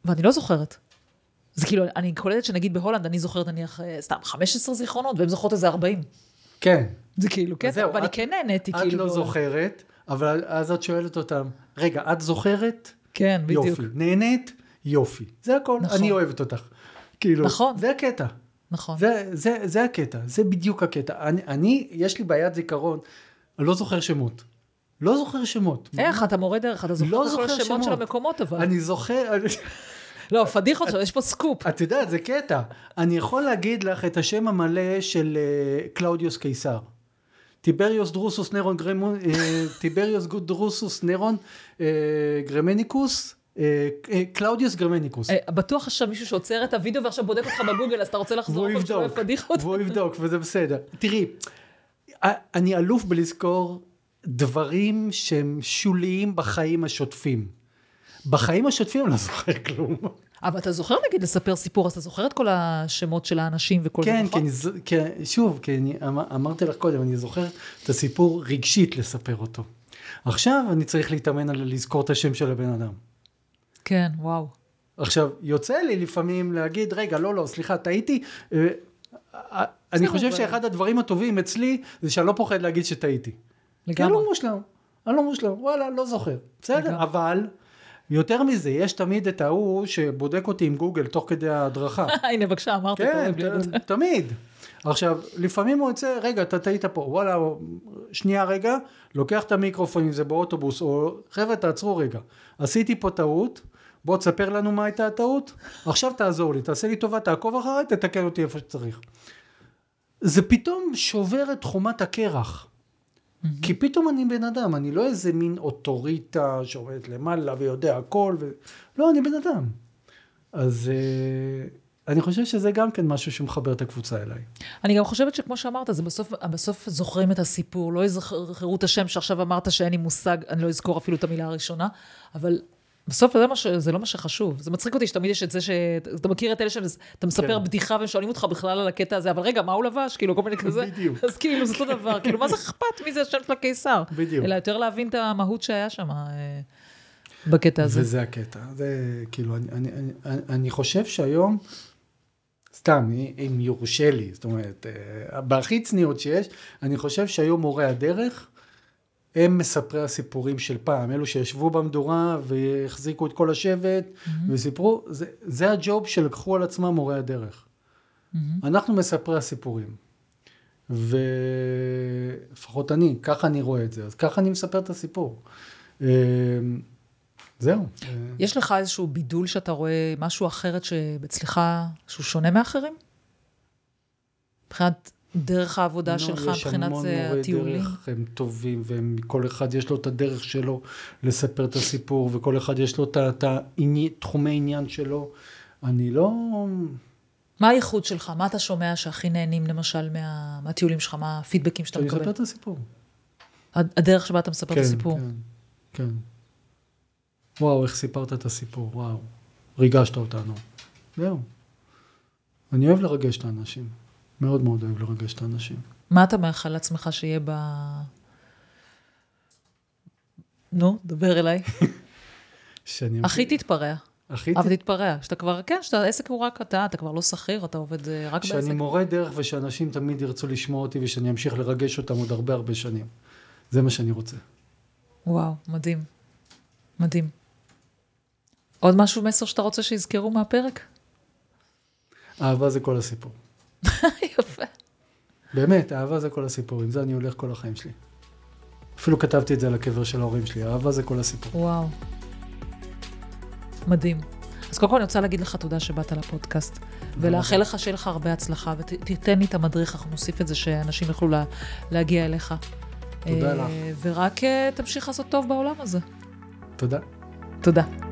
ואני 0.04 0.22
לא 0.22 0.30
זוכרת. 0.30 0.76
זה 1.54 1.66
כאילו, 1.66 1.84
אני 1.96 2.14
קולטת 2.14 2.44
שנגיד 2.44 2.74
בהולנד, 2.74 3.06
אני 3.06 3.18
זוכרת 3.18 3.48
נניח, 3.48 3.80
אה, 3.80 3.96
סתם, 4.00 4.16
15 4.22 4.74
זיכרונות, 4.74 5.18
והן 5.18 5.28
זוכרות 5.28 5.52
איזה 5.52 5.68
40. 5.68 6.02
כן. 6.60 6.86
זה 7.16 7.28
כאילו, 7.28 7.58
כן, 7.58 7.70
ואני 7.94 8.08
כן 8.12 8.30
נהניתי, 8.30 8.72
כאילו. 8.72 8.88
את 8.88 8.92
לא 8.92 9.08
זוכרת, 9.08 9.82
אבל 10.08 10.44
אז 10.46 10.70
את 10.70 10.82
שואלת 10.82 11.16
אותם, 11.16 11.48
רגע, 11.76 12.12
את 12.12 12.20
זוכרת? 12.20 12.92
כן, 13.14 13.42
בדיוק. 13.44 13.66
יופי. 13.66 13.82
נהנית? 13.94 14.52
יופי. 14.84 15.24
זה 15.42 15.56
הכל, 15.56 15.78
נכון. 15.82 15.98
אני 15.98 16.10
אוהבת 16.10 16.40
אותך. 16.40 16.62
כאילו, 17.20 17.44
נכון. 17.44 17.78
זה 17.78 17.90
הקטע. 17.90 18.26
נכון. 18.70 18.98
זה, 18.98 19.30
זה, 19.32 19.58
זה 19.64 19.84
הקטע, 19.84 20.18
זה 20.26 20.44
בדיוק 20.44 20.82
הקטע. 20.82 21.28
אני, 21.28 21.42
אני, 21.48 21.88
יש 21.90 22.18
לי 22.18 22.24
בעיית 22.24 22.54
זיכרון, 22.54 22.98
אני 23.58 23.66
לא 23.66 23.74
זוכר 23.74 24.00
שמות. 24.00 24.44
לא 25.00 25.16
זוכר 25.16 25.44
שמות. 25.44 25.88
איך? 25.98 26.22
אתה 26.22 26.36
מורה 26.36 26.58
דרך, 26.58 26.84
אתה 26.84 26.94
זוכר 26.94 27.10
לא 27.10 27.26
את 27.26 27.32
כל 27.36 27.44
השמות 27.44 27.66
שמות. 27.66 27.84
של 27.84 27.92
המקומות, 27.92 28.40
אבל. 28.40 28.58
אני 28.58 28.80
זוכר... 28.80 29.32
לא, 30.32 30.44
פדיחות 30.44 30.88
שלו, 30.88 31.00
יש 31.00 31.12
פה 31.12 31.20
סקופ. 31.20 31.66
את 31.66 31.80
יודעת, 31.80 32.10
זה 32.10 32.18
קטע. 32.18 32.60
אני 32.98 33.16
יכול 33.16 33.42
להגיד 33.42 33.84
לך 33.84 34.04
את 34.04 34.16
השם 34.16 34.48
המלא 34.48 35.00
של 35.00 35.38
אה, 35.38 35.88
קלאודיוס 35.98 36.36
קיסר. 36.36 36.78
טיבריוס 37.60 38.10
דרוסוס 38.10 38.52
נרון 38.52 38.76
גרמון, 38.76 39.18
אה, 39.26 39.64
טיבריוס 39.78 40.26
דרוסוס 40.26 41.02
נרון 41.02 41.36
אה, 41.80 41.86
גרמניקוס, 42.46 43.34
אה, 43.58 43.88
אה, 44.12 44.22
קלאודיוס 44.32 44.74
גרמניקוס. 44.74 45.30
אה, 45.30 45.36
בטוח 45.52 45.86
עכשיו 45.86 46.08
מישהו 46.08 46.26
שעוצר 46.26 46.64
את 46.64 46.74
הוידאו 46.74 47.04
ועכשיו 47.04 47.26
בודק 47.26 47.44
אותך 47.44 47.60
בגוגל, 47.68 48.00
אז 48.00 48.08
אתה 48.08 48.16
רוצה 48.16 48.36
לחזור 48.36 48.62
והוא 48.62 48.70
יבדוק. 48.70 49.18
והוא 49.60 49.78
יבדוק, 49.78 50.16
וזה 50.20 50.38
בסדר. 50.38 50.78
תראי, 50.98 51.26
אני 52.54 52.76
אלוף 52.76 53.04
בלזכור 53.04 53.82
דברים 54.26 55.08
שהם 55.12 55.58
שוליים 55.62 56.36
בחיים 56.36 56.84
השוטפים. 56.84 57.48
בחיים 58.26 58.66
השוטפים 58.66 59.02
אני 59.02 59.10
לא 59.10 59.16
זוכר 59.16 59.52
כלום. 59.52 59.96
אבל 60.42 60.58
אתה 60.58 60.72
זוכר 60.72 60.94
נגיד 61.08 61.22
לספר 61.22 61.56
סיפור, 61.56 61.86
אז 61.86 61.92
אתה 61.92 62.00
זוכר 62.00 62.26
את 62.26 62.32
כל 62.32 62.46
השמות 62.48 63.24
של 63.24 63.38
האנשים 63.38 63.80
וכל 63.84 64.02
כן, 64.04 64.16
זה, 64.16 64.22
נכון? 64.22 64.48
ז- 64.48 64.70
כי, 64.84 64.96
שוב, 65.24 65.58
כי 65.62 65.76
אני 65.76 65.96
אמ- 66.08 66.18
אמרתי 66.18 66.64
לך 66.64 66.76
קודם, 66.76 67.02
אני 67.02 67.16
זוכר 67.16 67.46
את 67.84 67.88
הסיפור 67.88 68.44
רגשית 68.46 68.96
לספר 68.96 69.36
אותו. 69.36 69.62
עכשיו 70.24 70.64
אני 70.72 70.84
צריך 70.84 71.10
להתאמן 71.10 71.50
על 71.50 71.62
לזכור 71.72 72.00
את 72.00 72.10
השם 72.10 72.34
של 72.34 72.50
הבן 72.50 72.72
אדם. 72.72 72.92
כן, 73.84 74.08
וואו. 74.18 74.46
עכשיו, 74.96 75.30
יוצא 75.42 75.74
לי 75.78 75.96
לפעמים 75.96 76.52
להגיד, 76.52 76.92
רגע, 76.92 77.18
לא, 77.18 77.34
לא, 77.34 77.46
סליחה, 77.46 77.76
טעיתי. 77.76 78.22
אה, 78.52 78.66
אה, 79.34 79.64
אני 79.92 80.08
חושב 80.08 80.32
שאחד 80.32 80.64
הדברים 80.64 80.98
הטובים 80.98 81.38
אצלי, 81.38 81.82
זה 82.02 82.10
שאני 82.10 82.26
לא 82.26 82.32
פוחד 82.36 82.62
להגיד 82.62 82.84
שטעיתי. 82.84 83.30
כי 83.30 83.36
אני 83.86 83.94
לגמרי. 83.94 84.12
לא 84.12 84.24
מושלם, 84.28 84.58
אני 85.06 85.16
לא 85.16 85.24
מושלם, 85.24 85.52
וואלה, 85.62 85.90
לא 85.90 86.06
זוכר. 86.06 86.36
בסדר, 86.62 86.78
לגמרי. 86.78 87.02
אבל, 87.02 87.46
יותר 88.10 88.42
מזה, 88.42 88.70
יש 88.70 88.92
תמיד 88.92 89.28
את 89.28 89.40
ההוא 89.40 89.86
שבודק 89.86 90.46
אותי 90.48 90.64
עם 90.64 90.76
גוגל 90.76 91.06
תוך 91.06 91.24
כדי 91.28 91.48
ההדרכה. 91.48 92.06
הנה, 92.32 92.46
בבקשה, 92.46 92.76
אמרתי, 92.76 93.02
כן. 93.02 93.32
תמיד. 93.86 94.32
עכשיו, 94.84 95.18
לפעמים 95.36 95.78
הוא 95.78 95.88
יוצא, 95.88 96.18
רגע, 96.22 96.42
אתה 96.42 96.58
טעית 96.58 96.84
פה, 96.84 97.00
וואלה, 97.00 97.38
שנייה 98.12 98.44
רגע, 98.44 98.76
לוקח 99.14 99.42
את 99.42 99.52
המיקרופון 99.52 100.04
אם 100.04 100.12
זה 100.12 100.24
באוטובוס, 100.24 100.80
או 100.80 101.16
חבר'ה, 101.30 101.56
תעצרו 101.56 101.96
רגע, 101.96 102.18
עשיתי 102.58 103.00
פה 103.00 103.10
טעות, 103.10 103.60
בוא 104.04 104.16
תספר 104.16 104.48
לנו 104.48 104.72
מה 104.72 104.84
הייתה 104.84 105.06
הטעות, 105.06 105.52
עכשיו 105.86 106.12
תעזור 106.12 106.54
לי, 106.54 106.62
תעשה 106.62 106.88
לי 106.88 106.96
טובה, 106.96 107.20
תעקוב 107.20 107.54
אחריי, 107.54 107.84
תתקן 107.88 108.24
אותי 108.24 108.42
איפה 108.42 108.58
שצריך. 108.58 109.00
זה 110.20 110.42
פתאום 110.42 110.90
שובר 110.94 111.52
את 111.52 111.64
חומת 111.64 112.00
הקרח. 112.00 112.69
כי 113.62 113.74
פתאום 113.74 114.08
אני 114.08 114.24
בן 114.24 114.44
אדם, 114.44 114.74
אני 114.74 114.92
לא 114.92 115.06
איזה 115.06 115.32
מין 115.32 115.58
אוטוריטה 115.58 116.60
שעומדת 116.64 117.08
למעלה 117.08 117.54
ויודע 117.58 117.96
הכל, 117.96 118.36
ו... 118.40 118.50
לא, 118.98 119.10
אני 119.10 119.20
בן 119.20 119.34
אדם. 119.34 119.66
אז 120.52 120.90
אה, 120.92 121.68
אני 122.08 122.20
חושב 122.20 122.44
שזה 122.44 122.70
גם 122.70 122.90
כן 122.90 123.06
משהו 123.06 123.32
שמחבר 123.32 123.72
את 123.72 123.82
הקבוצה 123.82 124.22
אליי. 124.22 124.38
אני 124.84 124.94
גם 124.94 125.04
חושבת 125.04 125.34
שכמו 125.34 125.56
שאמרת, 125.56 125.88
זה 125.90 126.02
בסוף, 126.02 126.32
בסוף 126.50 126.88
זוכרים 126.88 127.32
את 127.32 127.38
הסיפור, 127.38 127.92
לא 127.92 128.04
יזכרו 128.04 128.76
את 128.76 128.84
השם 128.84 129.08
שעכשיו 129.08 129.42
אמרת 129.42 129.72
שאין 129.72 129.90
לי 129.90 129.96
מושג, 129.96 130.38
אני 130.48 130.62
לא 130.62 130.68
אזכור 130.68 130.98
אפילו 130.98 131.16
את 131.16 131.24
המילה 131.24 131.44
הראשונה, 131.44 131.88
אבל 132.34 132.58
בסוף 133.10 133.32
זה, 133.32 133.46
ש, 133.54 133.66
זה 133.66 133.92
לא 133.92 133.98
מה 133.98 134.06
שחשוב. 134.06 134.60
זה 134.60 134.70
מצחיק 134.70 134.94
אותי 134.94 135.06
שתמיד 135.06 135.30
יש 135.30 135.42
את 135.42 135.50
זה 135.50 135.60
שאתה 135.60 136.28
מכיר 136.28 136.52
את 136.52 136.60
אלה 136.60 136.70
שאתה 136.70 137.26
מספר 137.26 137.58
כן. 137.58 137.64
בדיחה 137.64 137.96
והם 137.96 138.06
שואלים 138.06 138.28
אותך 138.28 138.44
בכלל 138.50 138.78
על 138.80 138.88
הקטע 138.88 139.16
הזה, 139.16 139.30
אבל 139.30 139.42
רגע, 139.42 139.62
מה 139.62 139.72
הוא 139.72 139.84
לבש? 139.84 140.16
כאילו, 140.16 140.36
כל 140.36 140.42
מיני 140.42 140.56
כזה. 140.56 140.86
בדיוק. 140.86 141.24
אז 141.24 141.36
כאילו, 141.36 141.66
זה 141.66 141.72
אותו 141.72 141.84
דבר. 141.84 142.20
כאילו, 142.20 142.38
מה 142.38 142.48
זה 142.48 142.54
אכפת 142.54 143.04
מי 143.04 143.12
זה 143.12 143.20
השם 143.20 143.38
של 143.46 143.52
הקיסר? 143.52 144.02
בדיוק. 144.16 144.44
אלא 144.44 144.54
יותר 144.54 144.76
להבין 144.76 145.08
את 145.08 145.14
המהות 145.14 145.62
שהיה 145.62 145.90
שם 145.90 146.10
אה, 146.10 146.60
בקטע 147.46 147.82
הזה. 147.82 148.00
וזה 148.00 148.22
הקטע. 148.22 148.60
זה 148.74 149.24
כאילו, 149.32 149.56
אני, 149.56 149.66
אני, 149.72 149.88
אני, 150.26 150.40
אני 150.48 150.70
חושב 150.70 151.04
שהיום, 151.04 151.58
סתם, 152.74 153.12
אם 153.38 153.60
יורשה 153.60 154.10
לי, 154.10 154.30
זאת 154.32 154.44
אומרת, 154.44 154.86
אה, 155.32 155.40
בהכי 155.40 155.82
צניעות 155.82 156.20
שיש, 156.20 156.48
אני 156.82 156.96
חושב 156.96 157.26
שהיום 157.26 157.60
מורי 157.60 157.84
הדרך, 157.84 158.46
הם 159.34 159.58
מספרי 159.58 160.02
הסיפורים 160.02 160.58
של 160.58 160.78
פעם, 160.84 161.10
אלו 161.10 161.26
שישבו 161.26 161.70
במדורה 161.70 162.38
והחזיקו 162.42 163.26
את 163.26 163.32
כל 163.32 163.50
השבט 163.50 164.04
וסיפרו, 164.48 165.04
זה, 165.10 165.26
זה 165.42 165.70
הג'וב 165.70 166.06
שלקחו 166.06 166.56
על 166.56 166.62
עצמם 166.62 166.94
מורי 166.94 167.18
הדרך. 167.18 167.66
אנחנו 168.64 168.94
מספרי 168.94 169.36
הסיפורים. 169.36 169.96
ולפחות 172.50 172.92
אני, 172.92 173.18
ככה 173.22 173.46
אני 173.46 173.62
רואה 173.62 173.84
את 173.84 173.92
זה, 173.92 174.04
אז 174.04 174.14
ככה 174.14 174.40
אני 174.40 174.50
מספר 174.50 174.78
את 174.78 174.90
הסיפור. 174.90 175.42
אה, 176.02 176.08
זהו. 177.58 177.86
יש 178.38 178.56
לך 178.56 178.74
איזשהו 178.78 179.06
בידול 179.06 179.46
שאתה 179.46 179.72
רואה 179.72 180.14
משהו 180.18 180.46
אחרת 180.46 180.84
שאצלך, 180.84 181.60
שהוא 182.06 182.24
שונה 182.24 182.50
מאחרים? 182.50 182.94
מבחינת 184.66 185.10
דרך 185.36 185.78
העבודה 185.78 186.12
נו, 186.12 186.18
שלך, 186.18 186.46
לא, 186.46 186.52
יש 186.52 186.66
מבחינת 186.66 186.86
המון 186.86 187.06
אה, 187.06 187.26
מורי 187.28 187.40
הטיולים? 187.40 187.76
דרך, 187.82 188.08
הם 188.08 188.24
טובים, 188.34 188.82
וכל 188.84 189.46
אחד 189.46 189.74
יש 189.74 189.90
לו 189.90 189.96
את 189.96 190.06
הדרך 190.06 190.44
שלו 190.44 190.80
לספר 191.22 191.64
את 191.64 191.76
הסיפור, 191.76 192.30
וכל 192.32 192.58
אחד 192.58 192.78
יש 192.78 192.98
לו 192.98 193.04
את 193.04 193.16
את 193.16 193.44
תחומי 194.18 194.56
עניין 194.56 194.88
שלו. 194.88 195.30
אני 195.82 196.10
לא... 196.10 196.32
מה 197.60 197.68
הייחוד 197.68 198.04
שלך? 198.04 198.32
מה 198.36 198.46
אתה 198.46 198.58
שומע 198.58 198.96
שהכי 198.96 199.30
נהנים, 199.30 199.66
למשל, 199.66 200.10
מה, 200.12 200.60
מהטיולים 200.62 201.00
שלך? 201.00 201.14
מה 201.14 201.38
הפידבקים 201.38 201.84
שאתה 201.84 201.98
אני 201.98 202.06
מקבל? 202.06 202.20
אספר 202.20 202.30
את 202.30 202.40
הסיפור. 202.40 202.78
הד- 203.74 203.92
הדרך 203.96 204.26
שבה 204.26 204.38
אתה 204.38 204.50
מספר 204.50 204.74
את 204.74 204.78
הסיפור. 204.78 205.18
כן, 205.18 205.30
כן. 205.92 206.08
וואו, 207.60 207.82
איך 207.82 207.94
סיפרת 207.94 208.32
את 208.32 208.44
הסיפור, 208.44 208.90
וואו. 208.94 209.20
ריגשת 209.78 210.16
אותנו. 210.16 210.54
זהו. 211.16 211.40
אני 212.72 212.86
אוהב 212.88 213.00
לרגש 213.00 213.36
את 213.38 213.44
האנשים. 213.44 213.88
מאוד 214.40 214.62
מאוד 214.62 214.82
אוהב 214.82 214.98
לרגש 214.98 215.34
את 215.34 215.42
האנשים. 215.42 215.76
מה 216.10 216.24
אתה 216.24 216.36
מאחל 216.36 216.68
לעצמך 216.68 217.08
שיהיה 217.10 217.40
ב... 217.44 217.50
נו, 220.72 220.98
דבר 221.04 221.40
אליי. 221.40 221.62
שאני... 222.84 223.20
הכי 223.24 223.46
תתפרע. 223.46 223.94
הכי... 224.30 224.52
אבל 224.56 224.76
תתפרע. 224.76 225.16
שאתה 225.22 225.34
כבר, 225.34 225.62
כן, 225.62 225.78
שאתה, 225.82 226.00
העסק 226.00 226.30
הוא 226.30 226.38
רק 226.40 226.60
אתה, 226.60 226.84
אתה 226.84 226.96
כבר 226.96 227.12
לא 227.12 227.22
שכיר, 227.22 227.64
אתה 227.64 227.78
עובד 227.78 228.08
אה, 228.08 228.28
רק 228.28 228.42
בעסק. 228.42 228.60
שאני 228.60 228.74
מורה 228.74 229.04
דרך 229.04 229.32
ושאנשים 229.36 229.90
תמיד 229.90 230.22
ירצו 230.22 230.46
לשמוע 230.46 230.82
אותי 230.82 230.98
ושאני 231.02 231.30
אמשיך 231.30 231.58
לרגש 231.58 231.98
אותם 231.98 232.14
עוד 232.14 232.32
הרבה 232.32 232.54
הרבה 232.54 232.74
שנים. 232.74 233.06
זה 233.70 233.82
מה 233.82 233.90
שאני 233.90 234.10
רוצה. 234.10 234.36
וואו, 235.26 235.54
מדהים. 235.68 236.04
מדהים. 237.00 237.28
עוד 238.80 238.96
משהו, 238.96 239.22
מסר 239.22 239.46
שאתה 239.46 239.62
רוצה 239.62 239.82
שיזכרו 239.82 240.30
מהפרק? 240.30 240.80
אהבה 242.40 242.70
זה 242.70 242.80
כל 242.80 242.96
הסיפור. 242.96 243.32
יפה. 244.38 244.62
באמת, 245.54 245.92
אהבה 245.92 246.20
זה 246.20 246.30
כל 246.30 246.44
הסיפור. 246.44 246.82
עם 246.82 246.90
זה 246.90 247.02
אני 247.02 247.12
הולך 247.12 247.34
כל 247.36 247.52
החיים 247.52 247.76
שלי. 247.76 247.90
אפילו 248.98 249.18
כתבתי 249.18 249.54
את 249.54 249.60
זה 249.60 249.66
על 249.66 249.74
הקבר 249.74 250.04
של 250.04 250.20
ההורים 250.20 250.46
שלי. 250.46 250.64
אהבה 250.64 250.90
זה 250.90 251.02
כל 251.02 251.18
הסיפור. 251.18 251.62
וואו. 251.62 251.88
מדהים. 253.88 254.20
אז 254.70 254.78
קודם 254.78 254.90
כל 254.90 254.96
אני 254.96 255.04
רוצה 255.04 255.20
להגיד 255.20 255.40
לך 255.40 255.56
תודה 255.56 255.80
שבאת 255.80 256.12
לפודקאסט, 256.12 256.78
ולאחל 257.18 257.56
לך 257.56 257.78
שיהיה 257.78 257.94
לך 257.94 258.06
הרבה 258.06 258.32
הצלחה, 258.32 258.74
ותיתן 258.78 259.38
לי 259.38 259.44
את 259.44 259.54
המדריך, 259.54 259.94
אנחנו 259.94 260.10
נוסיף 260.10 260.40
את 260.40 260.48
זה 260.48 260.54
שאנשים 260.54 261.08
יוכלו 261.08 261.28
לה, 261.28 261.44
להגיע 261.90 262.24
אליך. 262.24 262.54
תודה 263.20 263.50
אה, 263.50 263.54
לך. 263.54 263.70
ורק 264.02 264.44
אה, 264.44 264.70
תמשיך 264.74 265.08
לעשות 265.08 265.26
טוב 265.28 265.48
בעולם 265.48 265.74
הזה. 265.78 265.98
תודה. 266.76 266.98
תודה. 267.60 268.09